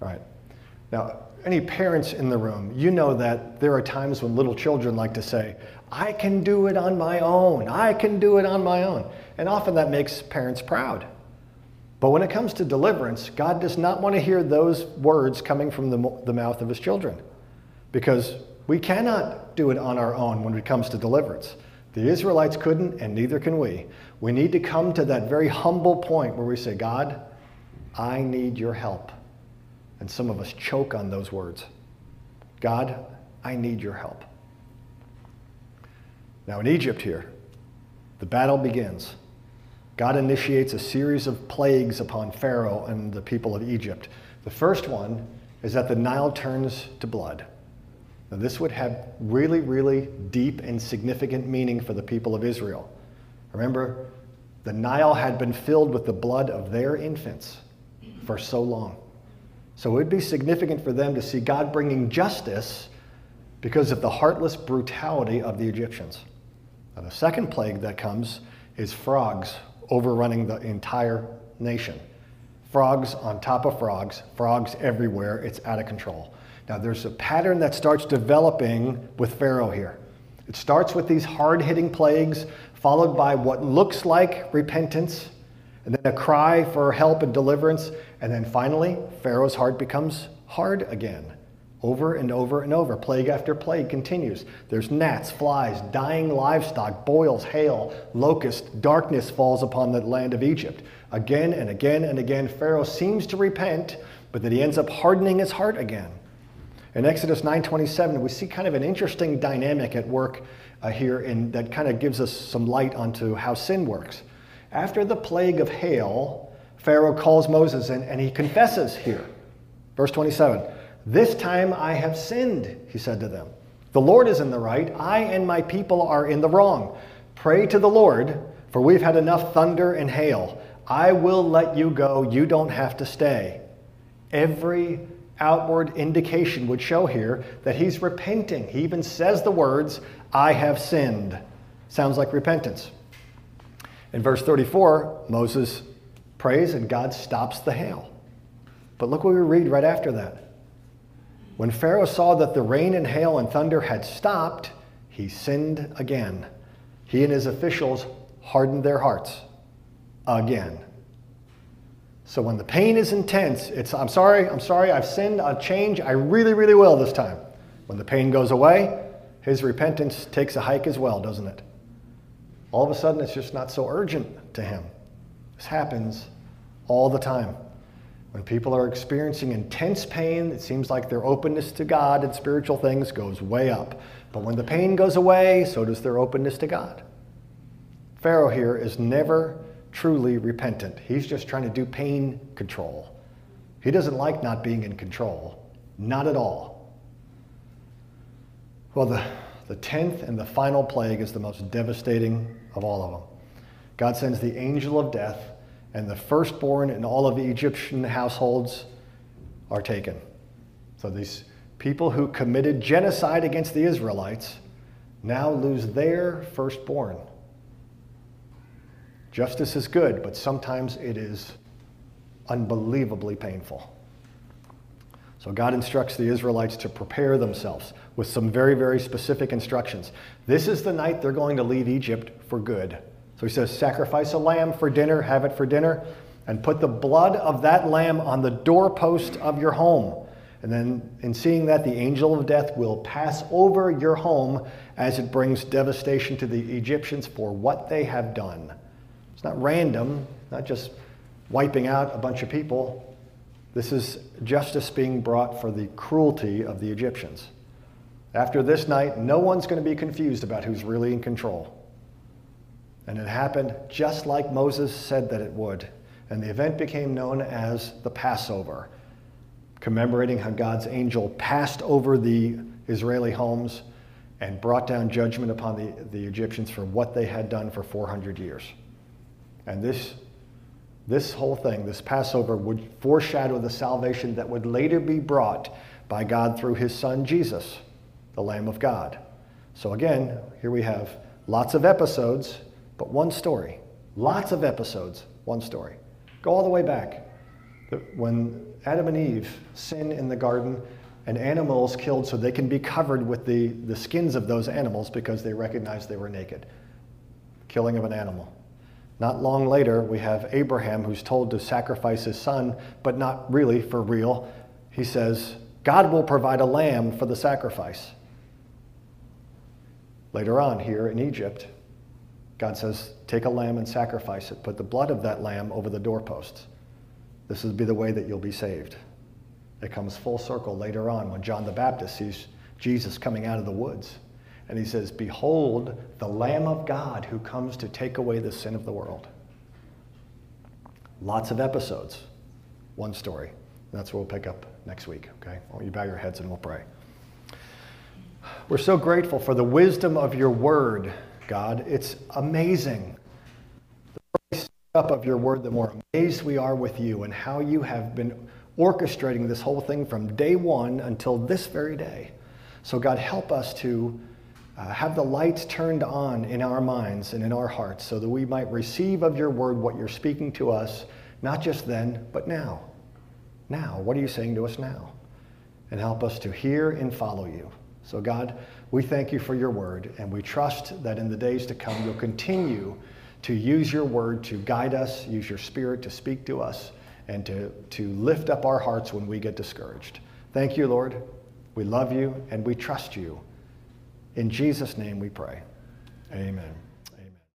All 0.00 0.08
right. 0.08 0.20
Now, 0.92 1.20
any 1.44 1.60
parents 1.60 2.12
in 2.12 2.28
the 2.28 2.36
room, 2.36 2.72
you 2.76 2.90
know 2.90 3.14
that 3.14 3.60
there 3.60 3.72
are 3.74 3.82
times 3.82 4.22
when 4.22 4.34
little 4.34 4.54
children 4.54 4.96
like 4.96 5.14
to 5.14 5.22
say, 5.22 5.56
I 5.90 6.12
can 6.12 6.42
do 6.42 6.66
it 6.66 6.76
on 6.76 6.98
my 6.98 7.20
own. 7.20 7.68
I 7.68 7.94
can 7.94 8.18
do 8.18 8.38
it 8.38 8.46
on 8.46 8.64
my 8.64 8.82
own. 8.82 9.08
And 9.38 9.48
often 9.48 9.74
that 9.76 9.90
makes 9.90 10.22
parents 10.22 10.60
proud. 10.60 11.06
But 12.00 12.10
when 12.10 12.22
it 12.22 12.30
comes 12.30 12.52
to 12.54 12.64
deliverance, 12.64 13.30
God 13.30 13.60
does 13.60 13.78
not 13.78 14.02
want 14.02 14.14
to 14.14 14.20
hear 14.20 14.42
those 14.42 14.84
words 14.84 15.40
coming 15.40 15.70
from 15.70 15.90
the, 15.90 16.22
the 16.24 16.32
mouth 16.32 16.60
of 16.60 16.68
his 16.68 16.80
children 16.80 17.22
because 17.92 18.34
we 18.66 18.78
cannot 18.78 19.56
do 19.56 19.70
it 19.70 19.78
on 19.78 19.96
our 19.96 20.14
own 20.14 20.42
when 20.42 20.54
it 20.54 20.64
comes 20.64 20.88
to 20.90 20.98
deliverance. 20.98 21.56
The 21.94 22.06
Israelites 22.06 22.56
couldn't, 22.56 23.00
and 23.00 23.14
neither 23.14 23.40
can 23.40 23.58
we. 23.58 23.86
We 24.20 24.32
need 24.32 24.52
to 24.52 24.60
come 24.60 24.92
to 24.94 25.04
that 25.06 25.30
very 25.30 25.48
humble 25.48 25.96
point 25.96 26.36
where 26.36 26.46
we 26.46 26.56
say, 26.56 26.74
God, 26.74 27.22
I 27.96 28.20
need 28.20 28.58
your 28.58 28.74
help. 28.74 29.12
And 30.00 30.10
some 30.10 30.30
of 30.30 30.40
us 30.40 30.52
choke 30.52 30.94
on 30.94 31.10
those 31.10 31.32
words. 31.32 31.64
God, 32.60 33.06
I 33.42 33.56
need 33.56 33.80
your 33.80 33.94
help. 33.94 34.24
Now, 36.46 36.60
in 36.60 36.66
Egypt 36.66 37.02
here, 37.02 37.32
the 38.18 38.26
battle 38.26 38.56
begins. 38.56 39.14
God 39.96 40.16
initiates 40.16 40.74
a 40.74 40.78
series 40.78 41.26
of 41.26 41.48
plagues 41.48 42.00
upon 42.00 42.30
Pharaoh 42.30 42.84
and 42.86 43.12
the 43.12 43.22
people 43.22 43.56
of 43.56 43.68
Egypt. 43.68 44.08
The 44.44 44.50
first 44.50 44.88
one 44.88 45.26
is 45.62 45.72
that 45.72 45.88
the 45.88 45.96
Nile 45.96 46.30
turns 46.30 46.88
to 47.00 47.06
blood. 47.06 47.46
Now, 48.30 48.36
this 48.36 48.60
would 48.60 48.72
have 48.72 49.08
really, 49.20 49.60
really 49.60 50.08
deep 50.30 50.60
and 50.60 50.80
significant 50.80 51.46
meaning 51.46 51.80
for 51.80 51.94
the 51.94 52.02
people 52.02 52.34
of 52.34 52.44
Israel. 52.44 52.90
Remember, 53.52 54.06
the 54.64 54.72
Nile 54.72 55.14
had 55.14 55.38
been 55.38 55.52
filled 55.52 55.92
with 55.92 56.04
the 56.04 56.12
blood 56.12 56.50
of 56.50 56.70
their 56.70 56.96
infants 56.96 57.58
for 58.24 58.36
so 58.36 58.60
long. 58.60 58.96
So 59.76 59.90
it 59.90 59.92
would 59.92 60.08
be 60.08 60.20
significant 60.20 60.82
for 60.82 60.92
them 60.92 61.14
to 61.14 61.22
see 61.22 61.38
God 61.38 61.72
bringing 61.72 62.08
justice 62.08 62.88
because 63.60 63.92
of 63.92 64.00
the 64.00 64.10
heartless 64.10 64.56
brutality 64.56 65.42
of 65.42 65.58
the 65.58 65.68
Egyptians. 65.68 66.24
Now, 66.96 67.02
the 67.02 67.10
second 67.10 67.48
plague 67.48 67.82
that 67.82 67.98
comes 67.98 68.40
is 68.76 68.92
frogs 68.92 69.54
overrunning 69.90 70.46
the 70.46 70.56
entire 70.56 71.26
nation. 71.58 72.00
Frogs 72.72 73.14
on 73.14 73.40
top 73.40 73.66
of 73.66 73.78
frogs, 73.78 74.22
frogs 74.34 74.74
everywhere, 74.80 75.38
it's 75.38 75.60
out 75.64 75.78
of 75.78 75.86
control. 75.86 76.32
Now, 76.68 76.78
there's 76.78 77.04
a 77.04 77.10
pattern 77.10 77.60
that 77.60 77.74
starts 77.74 78.06
developing 78.06 79.08
with 79.18 79.38
Pharaoh 79.38 79.70
here. 79.70 79.98
It 80.48 80.56
starts 80.56 80.94
with 80.94 81.06
these 81.06 81.24
hard 81.24 81.60
hitting 81.60 81.90
plagues, 81.90 82.46
followed 82.74 83.16
by 83.16 83.34
what 83.34 83.62
looks 83.62 84.04
like 84.04 84.52
repentance, 84.52 85.28
and 85.86 85.94
then 85.94 86.12
a 86.12 86.16
cry 86.16 86.64
for 86.72 86.90
help 86.92 87.22
and 87.22 87.32
deliverance, 87.32 87.92
and 88.20 88.32
then 88.32 88.44
finally, 88.44 88.98
Pharaoh's 89.22 89.54
heart 89.54 89.78
becomes 89.78 90.28
hard 90.46 90.82
again. 90.82 91.32
Over 91.82 92.14
and 92.14 92.32
over 92.32 92.62
and 92.62 92.72
over. 92.74 92.96
Plague 92.96 93.28
after 93.28 93.54
plague 93.54 93.88
continues. 93.88 94.44
There's 94.68 94.90
gnats, 94.90 95.30
flies, 95.30 95.80
dying 95.92 96.34
livestock, 96.34 97.06
boils, 97.06 97.44
hail, 97.44 97.94
locust, 98.14 98.80
darkness 98.80 99.30
falls 99.30 99.62
upon 99.62 99.92
the 99.92 100.00
land 100.00 100.34
of 100.34 100.42
Egypt. 100.42 100.82
Again 101.12 101.52
and 101.52 101.70
again 101.70 102.02
and 102.02 102.18
again, 102.18 102.48
Pharaoh 102.48 102.82
seems 102.82 103.24
to 103.28 103.36
repent, 103.36 103.96
but 104.32 104.42
that 104.42 104.50
he 104.50 104.62
ends 104.62 104.78
up 104.78 104.90
hardening 104.90 105.38
his 105.38 105.52
heart 105.52 105.78
again. 105.78 106.10
In 106.96 107.06
Exodus 107.06 107.42
9:27, 107.42 108.20
we 108.20 108.28
see 108.28 108.48
kind 108.48 108.66
of 108.66 108.74
an 108.74 108.82
interesting 108.82 109.38
dynamic 109.38 109.94
at 109.94 110.08
work 110.08 110.42
uh, 110.82 110.90
here 110.90 111.20
in, 111.20 111.52
that 111.52 111.70
kind 111.70 111.86
of 111.86 112.00
gives 112.00 112.20
us 112.20 112.32
some 112.32 112.66
light 112.66 112.94
onto 112.96 113.34
how 113.34 113.54
sin 113.54 113.86
works. 113.86 114.22
After 114.76 115.06
the 115.06 115.16
plague 115.16 115.60
of 115.60 115.70
hail, 115.70 116.52
Pharaoh 116.76 117.14
calls 117.14 117.48
Moses 117.48 117.88
in 117.88 118.02
and 118.02 118.20
he 118.20 118.30
confesses 118.30 118.94
here. 118.94 119.24
Verse 119.96 120.10
27 120.10 120.60
This 121.06 121.34
time 121.34 121.72
I 121.72 121.94
have 121.94 122.14
sinned, 122.14 122.78
he 122.90 122.98
said 122.98 123.18
to 123.20 123.28
them. 123.28 123.48
The 123.92 124.02
Lord 124.02 124.28
is 124.28 124.40
in 124.40 124.50
the 124.50 124.58
right, 124.58 124.94
I 124.94 125.20
and 125.20 125.46
my 125.46 125.62
people 125.62 126.02
are 126.02 126.26
in 126.26 126.42
the 126.42 126.50
wrong. 126.50 126.98
Pray 127.34 127.66
to 127.68 127.78
the 127.78 127.88
Lord, 127.88 128.38
for 128.70 128.82
we've 128.82 129.00
had 129.00 129.16
enough 129.16 129.54
thunder 129.54 129.94
and 129.94 130.10
hail. 130.10 130.60
I 130.86 131.12
will 131.12 131.48
let 131.48 131.74
you 131.74 131.88
go, 131.88 132.30
you 132.30 132.44
don't 132.44 132.68
have 132.68 132.98
to 132.98 133.06
stay. 133.06 133.62
Every 134.30 135.00
outward 135.40 135.96
indication 135.96 136.68
would 136.68 136.82
show 136.82 137.06
here 137.06 137.44
that 137.64 137.76
he's 137.76 138.02
repenting. 138.02 138.68
He 138.68 138.82
even 138.82 139.02
says 139.02 139.42
the 139.42 139.50
words, 139.50 140.02
I 140.34 140.52
have 140.52 140.78
sinned. 140.78 141.38
Sounds 141.88 142.18
like 142.18 142.34
repentance. 142.34 142.90
In 144.16 144.22
verse 144.22 144.40
34, 144.40 145.26
Moses 145.28 145.82
prays 146.38 146.72
and 146.72 146.88
God 146.88 147.12
stops 147.12 147.58
the 147.58 147.72
hail. 147.74 148.10
But 148.96 149.10
look 149.10 149.24
what 149.24 149.34
we 149.34 149.40
read 149.40 149.68
right 149.68 149.84
after 149.84 150.10
that. 150.12 150.52
When 151.58 151.70
Pharaoh 151.70 152.06
saw 152.06 152.34
that 152.36 152.54
the 152.54 152.62
rain 152.62 152.94
and 152.94 153.06
hail 153.06 153.38
and 153.38 153.46
thunder 153.50 153.78
had 153.78 154.06
stopped, 154.06 154.70
he 155.10 155.28
sinned 155.28 155.92
again. 155.96 156.46
He 157.04 157.24
and 157.24 157.30
his 157.30 157.44
officials 157.44 158.06
hardened 158.40 158.84
their 158.84 158.98
hearts 159.00 159.38
again. 160.26 160.78
So 162.24 162.40
when 162.40 162.56
the 162.56 162.64
pain 162.64 162.96
is 162.96 163.12
intense, 163.12 163.68
it's, 163.68 163.92
I'm 163.92 164.08
sorry, 164.08 164.48
I'm 164.48 164.60
sorry, 164.60 164.92
I've 164.92 165.04
sinned, 165.04 165.42
I'll 165.42 165.60
change, 165.60 166.00
I 166.00 166.12
really, 166.12 166.54
really 166.54 166.74
will 166.74 166.96
this 166.96 167.12
time. 167.12 167.36
When 167.84 167.98
the 167.98 168.04
pain 168.04 168.30
goes 168.30 168.50
away, 168.50 169.10
his 169.42 169.62
repentance 169.62 170.24
takes 170.24 170.56
a 170.56 170.62
hike 170.62 170.86
as 170.86 170.98
well, 170.98 171.20
doesn't 171.20 171.48
it? 171.48 171.60
All 172.76 172.84
of 172.84 172.90
a 172.90 172.94
sudden, 172.94 173.22
it's 173.22 173.32
just 173.32 173.54
not 173.54 173.70
so 173.70 173.88
urgent 173.88 174.52
to 174.52 174.60
him. 174.60 174.84
This 175.56 175.64
happens 175.64 176.26
all 176.88 177.08
the 177.08 177.18
time. 177.18 177.56
When 178.32 178.42
people 178.42 178.74
are 178.74 178.86
experiencing 178.86 179.52
intense 179.52 180.04
pain, 180.04 180.52
it 180.52 180.60
seems 180.60 180.90
like 180.90 181.08
their 181.08 181.24
openness 181.24 181.72
to 181.72 181.86
God 181.86 182.22
and 182.22 182.34
spiritual 182.34 182.76
things 182.76 183.12
goes 183.12 183.40
way 183.40 183.70
up. 183.70 183.98
But 184.30 184.42
when 184.42 184.56
the 184.56 184.62
pain 184.62 184.94
goes 184.94 185.16
away, 185.16 185.64
so 185.64 185.86
does 185.86 186.02
their 186.02 186.18
openness 186.18 186.58
to 186.58 186.66
God. 186.66 187.02
Pharaoh 188.16 188.50
here 188.50 188.76
is 188.76 188.98
never 188.98 189.56
truly 189.90 190.36
repentant. 190.36 190.98
He's 190.98 191.26
just 191.26 191.48
trying 191.48 191.62
to 191.62 191.70
do 191.70 191.86
pain 191.86 192.38
control. 192.56 193.16
He 193.80 193.90
doesn't 193.90 194.16
like 194.18 194.42
not 194.42 194.62
being 194.62 194.82
in 194.82 194.98
control, 194.98 195.66
not 195.96 196.26
at 196.26 196.36
all. 196.36 196.92
Well, 198.94 199.06
the, 199.06 199.24
the 199.68 199.76
tenth 199.76 200.22
and 200.22 200.38
the 200.38 200.46
final 200.46 200.84
plague 200.84 201.20
is 201.20 201.32
the 201.32 201.40
most 201.40 201.70
devastating 201.70 202.56
of 202.74 202.84
all 202.84 203.02
of 203.02 203.10
them. 203.12 203.28
God 203.96 204.16
sends 204.16 204.40
the 204.40 204.56
angel 204.56 204.98
of 204.98 205.10
death, 205.10 205.50
and 205.94 206.08
the 206.08 206.16
firstborn 206.16 206.90
in 206.90 207.04
all 207.04 207.26
of 207.26 207.36
the 207.36 207.44
Egyptian 207.44 208.04
households 208.04 208.84
are 209.70 209.82
taken. 209.82 210.20
So 210.98 211.10
these 211.10 211.44
people 211.78 212.10
who 212.10 212.28
committed 212.28 212.80
genocide 212.80 213.44
against 213.44 213.74
the 213.74 213.82
Israelites 213.82 214.56
now 215.22 215.50
lose 215.50 215.86
their 215.88 216.42
firstborn. 216.54 217.16
Justice 219.32 219.76
is 219.76 219.88
good, 219.88 220.22
but 220.22 220.36
sometimes 220.36 220.96
it 220.96 221.16
is 221.16 221.52
unbelievably 222.48 223.36
painful. 223.36 223.92
So 225.38 225.52
God 225.52 225.74
instructs 225.74 226.16
the 226.16 226.24
Israelites 226.24 226.76
to 226.78 226.88
prepare 226.88 227.36
themselves 227.36 227.92
with 228.16 228.26
some 228.26 228.50
very, 228.50 228.74
very 228.74 228.98
specific 228.98 229.52
instructions. 229.52 230.10
This 230.46 230.68
is 230.68 230.82
the 230.82 230.92
night 230.92 231.22
they're 231.22 231.32
going 231.32 231.58
to 231.58 231.62
leave 231.62 231.88
Egypt 231.88 232.30
for 232.48 232.58
good. 232.58 232.98
So 233.38 233.46
he 233.46 233.52
says, 233.52 233.76
Sacrifice 233.76 234.32
a 234.32 234.38
lamb 234.38 234.72
for 234.72 234.88
dinner, 234.88 235.20
have 235.22 235.44
it 235.44 235.52
for 235.52 235.66
dinner, 235.66 236.02
and 236.46 236.62
put 236.62 236.80
the 236.80 236.88
blood 236.88 237.36
of 237.36 237.62
that 237.62 237.88
lamb 237.88 238.20
on 238.20 238.40
the 238.40 238.50
doorpost 238.50 239.36
of 239.36 239.60
your 239.60 239.72
home. 239.72 240.26
And 240.62 240.72
then, 240.72 241.18
in 241.20 241.34
seeing 241.34 241.66
that, 241.66 241.84
the 241.84 241.92
angel 241.92 242.36
of 242.38 242.46
death 242.46 242.76
will 242.76 242.96
pass 242.98 243.44
over 243.50 243.90
your 243.90 244.16
home 244.16 244.66
as 244.96 245.18
it 245.18 245.30
brings 245.30 245.64
devastation 245.64 246.36
to 246.38 246.46
the 246.46 246.76
Egyptians 246.76 247.26
for 247.26 247.54
what 247.54 247.88
they 247.90 248.04
have 248.04 248.34
done. 248.34 248.72
It's 249.34 249.44
not 249.44 249.60
random, 249.60 250.26
not 250.50 250.64
just 250.64 250.90
wiping 251.50 251.86
out 251.86 252.14
a 252.14 252.18
bunch 252.18 252.42
of 252.42 252.48
people. 252.48 253.16
This 253.74 253.92
is 253.92 254.18
justice 254.42 254.88
being 254.88 255.20
brought 255.20 255.60
for 255.60 255.70
the 255.70 255.88
cruelty 255.88 256.64
of 256.64 256.80
the 256.80 256.90
Egyptians. 256.90 257.48
After 258.36 258.62
this 258.62 258.86
night, 258.86 259.16
no 259.16 259.38
one's 259.38 259.66
going 259.66 259.82
to 259.82 259.90
be 259.90 259.96
confused 259.96 260.44
about 260.44 260.62
who's 260.62 260.84
really 260.84 261.14
in 261.14 261.22
control. 261.22 261.74
And 263.06 263.16
it 263.16 263.26
happened 263.26 263.74
just 263.88 264.26
like 264.26 264.52
Moses 264.52 264.94
said 264.94 265.30
that 265.30 265.40
it 265.40 265.50
would. 265.52 265.88
And 266.28 266.42
the 266.42 266.50
event 266.50 266.76
became 266.76 267.14
known 267.14 267.40
as 267.40 267.94
the 268.02 268.10
Passover, 268.10 268.90
commemorating 269.80 270.36
how 270.36 270.50
God's 270.50 270.86
angel 270.86 271.30
passed 271.38 271.80
over 271.80 272.18
the 272.18 272.58
Israeli 272.88 273.30
homes 273.30 273.80
and 274.40 274.60
brought 274.60 274.86
down 274.86 275.08
judgment 275.08 275.50
upon 275.50 275.76
the, 275.76 276.04
the 276.10 276.22
Egyptians 276.22 276.68
for 276.68 276.84
what 276.84 277.14
they 277.14 277.24
had 277.24 277.48
done 277.48 277.70
for 277.70 277.82
400 277.82 278.38
years. 278.38 278.70
And 279.66 279.82
this, 279.82 280.12
this 281.08 281.32
whole 281.32 281.56
thing, 281.56 281.86
this 281.86 282.02
Passover, 282.02 282.54
would 282.54 282.86
foreshadow 283.00 283.58
the 283.58 283.70
salvation 283.70 284.34
that 284.34 284.46
would 284.46 284.66
later 284.66 285.00
be 285.00 285.20
brought 285.20 285.74
by 286.06 286.22
God 286.22 286.60
through 286.60 286.74
his 286.74 286.94
son 286.94 287.24
Jesus, 287.24 287.78
the 288.36 288.42
Lamb 288.42 288.68
of 288.68 288.78
God. 288.78 289.18
So 289.74 289.94
again, 289.94 290.38
here 290.60 290.70
we 290.70 290.82
have 290.82 291.10
lots 291.48 291.74
of 291.74 291.84
episodes, 291.84 292.58
but 292.96 293.10
one 293.10 293.30
story. 293.30 293.80
Lots 294.14 294.52
of 294.52 294.62
episodes, 294.62 295.24
one 295.44 295.60
story. 295.60 295.96
Go 296.42 296.52
all 296.52 296.62
the 296.62 296.70
way 296.70 296.82
back. 296.82 297.28
When 298.14 298.64
Adam 298.84 299.08
and 299.08 299.16
Eve 299.16 299.58
sin 299.74 300.12
in 300.12 300.28
the 300.28 300.36
garden, 300.36 300.80
an 301.26 301.36
animal 301.36 301.84
is 301.86 301.96
killed 301.96 302.26
so 302.26 302.36
they 302.36 302.52
can 302.52 302.68
be 302.68 302.78
covered 302.78 303.26
with 303.26 303.44
the, 303.44 303.68
the 303.68 303.96
skins 303.96 304.34
of 304.34 304.46
those 304.46 304.68
animals 304.68 305.10
because 305.10 305.42
they 305.42 305.52
recognized 305.52 306.08
they 306.08 306.16
were 306.16 306.28
naked. 306.28 306.66
Killing 307.68 307.96
of 307.96 308.04
an 308.04 308.12
animal. 308.12 308.52
Not 309.18 309.42
long 309.42 309.66
later, 309.66 310.02
we 310.02 310.18
have 310.18 310.48
Abraham 310.52 311.02
who's 311.02 311.22
told 311.22 311.50
to 311.50 311.58
sacrifice 311.58 312.24
his 312.24 312.38
son, 312.38 312.76
but 313.02 313.16
not 313.16 313.52
really 313.52 313.80
for 313.80 314.02
real. 314.02 314.52
He 314.90 315.04
says, 315.04 315.56
God 315.84 316.12
will 316.12 316.22
provide 316.22 316.60
a 316.60 316.66
lamb 316.66 317.16
for 317.16 317.26
the 317.26 317.36
sacrifice. 317.36 318.10
Later 320.36 320.60
on, 320.60 320.78
here 320.78 321.08
in 321.08 321.18
Egypt, 321.18 321.66
God 322.58 322.76
says, 322.76 323.14
Take 323.26 323.46
a 323.46 323.48
lamb 323.48 323.78
and 323.78 323.88
sacrifice 323.88 324.50
it. 324.50 324.62
Put 324.62 324.76
the 324.76 324.82
blood 324.82 325.10
of 325.10 325.22
that 325.22 325.42
lamb 325.42 325.72
over 325.72 325.88
the 325.88 325.98
doorposts. 325.98 326.66
This 327.48 327.64
will 327.64 327.72
be 327.72 327.86
the 327.86 327.94
way 327.94 328.12
that 328.12 328.28
you'll 328.28 328.38
be 328.38 328.52
saved. 328.52 328.96
It 329.80 329.92
comes 329.92 330.14
full 330.14 330.36
circle 330.36 330.76
later 330.76 331.08
on 331.08 331.30
when 331.30 331.40
John 331.40 331.64
the 331.64 331.72
Baptist 331.72 332.18
sees 332.18 332.48
Jesus 332.78 333.16
coming 333.16 333.46
out 333.46 333.58
of 333.58 333.64
the 333.64 333.72
woods. 333.72 334.18
And 334.68 334.78
he 334.78 334.84
says, 334.84 335.10
Behold, 335.10 335.98
the 336.18 336.28
Lamb 336.28 336.68
of 336.68 336.86
God 336.86 337.24
who 337.24 337.38
comes 337.38 337.74
to 337.78 337.88
take 337.88 338.18
away 338.18 338.38
the 338.38 338.52
sin 338.52 338.74
of 338.74 338.84
the 338.84 338.92
world. 338.92 339.28
Lots 341.22 341.50
of 341.50 341.60
episodes, 341.60 342.24
one 342.96 343.14
story. 343.14 343.52
That's 343.90 344.12
where 344.12 344.20
we'll 344.20 344.28
pick 344.28 344.46
up 344.46 344.66
next 344.84 345.06
week, 345.06 345.30
okay? 345.40 345.60
Don't 345.72 345.82
you 345.82 345.90
bow 345.90 346.02
your 346.02 346.18
heads 346.18 346.40
and 346.40 346.50
we'll 346.50 346.58
pray. 346.58 346.82
We're 348.68 348.78
so 348.78 348.96
grateful 348.96 349.38
for 349.38 349.54
the 349.54 349.62
wisdom 349.62 350.16
of 350.16 350.34
your 350.34 350.50
word, 350.50 351.12
God. 351.46 351.84
It's 351.86 352.16
amazing. 352.34 353.16
The 354.50 354.58
step 354.58 354.70
up 354.92 355.12
of 355.12 355.24
your 355.24 355.36
word, 355.36 355.62
the 355.62 355.70
more 355.70 355.94
amazed 356.12 356.42
we 356.42 356.58
are 356.58 356.74
with 356.74 356.98
you 356.98 357.22
and 357.22 357.32
how 357.32 357.60
you 357.60 357.80
have 357.82 358.16
been 358.16 358.48
orchestrating 358.76 359.46
this 359.46 359.60
whole 359.60 359.80
thing 359.80 360.04
from 360.04 360.34
day 360.34 360.56
one 360.56 360.98
until 360.98 361.38
this 361.38 361.68
very 361.68 361.96
day. 361.96 362.32
So, 362.82 362.98
God, 362.98 363.20
help 363.20 363.52
us 363.52 363.72
to 363.74 364.18
uh, 364.76 364.88
have 364.88 365.14
the 365.14 365.22
lights 365.22 365.64
turned 365.66 366.02
on 366.02 366.44
in 366.44 366.60
our 366.60 366.80
minds 366.80 367.34
and 367.34 367.44
in 367.44 367.52
our 367.52 367.68
hearts 367.68 368.04
so 368.04 368.18
that 368.18 368.28
we 368.28 368.44
might 368.44 368.68
receive 368.72 369.22
of 369.22 369.38
your 369.38 369.50
word 369.50 369.76
what 369.76 369.94
you're 369.96 370.08
speaking 370.08 370.50
to 370.54 370.72
us, 370.72 371.04
not 371.40 371.62
just 371.62 371.86
then, 371.86 372.26
but 372.32 372.48
now. 372.48 372.80
Now, 373.68 374.00
what 374.00 374.16
are 374.16 374.20
you 374.20 374.26
saying 374.26 374.56
to 374.56 374.64
us 374.64 374.76
now? 374.76 375.12
And 375.92 376.00
help 376.00 376.24
us 376.24 376.40
to 376.40 376.50
hear 376.50 376.90
and 376.90 377.14
follow 377.14 377.44
you. 377.44 377.70
So, 378.06 378.20
God, 378.20 378.56
we 378.92 379.02
thank 379.02 379.32
you 379.32 379.40
for 379.40 379.56
your 379.56 379.70
word, 379.70 380.14
and 380.18 380.32
we 380.32 380.40
trust 380.40 381.02
that 381.02 381.18
in 381.18 381.28
the 381.28 381.36
days 381.36 381.66
to 381.66 381.74
come 381.74 382.04
you'll 382.04 382.14
continue 382.14 382.96
to 383.42 383.52
use 383.52 383.92
your 383.92 384.04
word 384.04 384.44
to 384.44 384.58
guide 384.58 384.94
us, 384.94 385.26
use 385.26 385.48
your 385.48 385.58
spirit 385.58 386.02
to 386.02 386.10
speak 386.10 386.46
to 386.46 386.60
us, 386.60 386.92
and 387.26 387.44
to, 387.46 387.70
to 387.90 388.08
lift 388.12 388.48
up 388.48 388.64
our 388.64 388.78
hearts 388.78 389.12
when 389.12 389.26
we 389.26 389.40
get 389.40 389.56
discouraged. 389.56 390.20
Thank 390.52 390.76
you, 390.76 390.86
Lord. 390.86 391.20
We 391.74 391.82
love 391.82 392.12
you 392.12 392.34
and 392.50 392.64
we 392.64 392.74
trust 392.74 393.16
you. 393.16 393.40
In 394.36 394.50
Jesus' 394.50 394.96
name 394.96 395.18
we 395.18 395.28
pray. 395.28 395.62
Amen. 396.32 396.85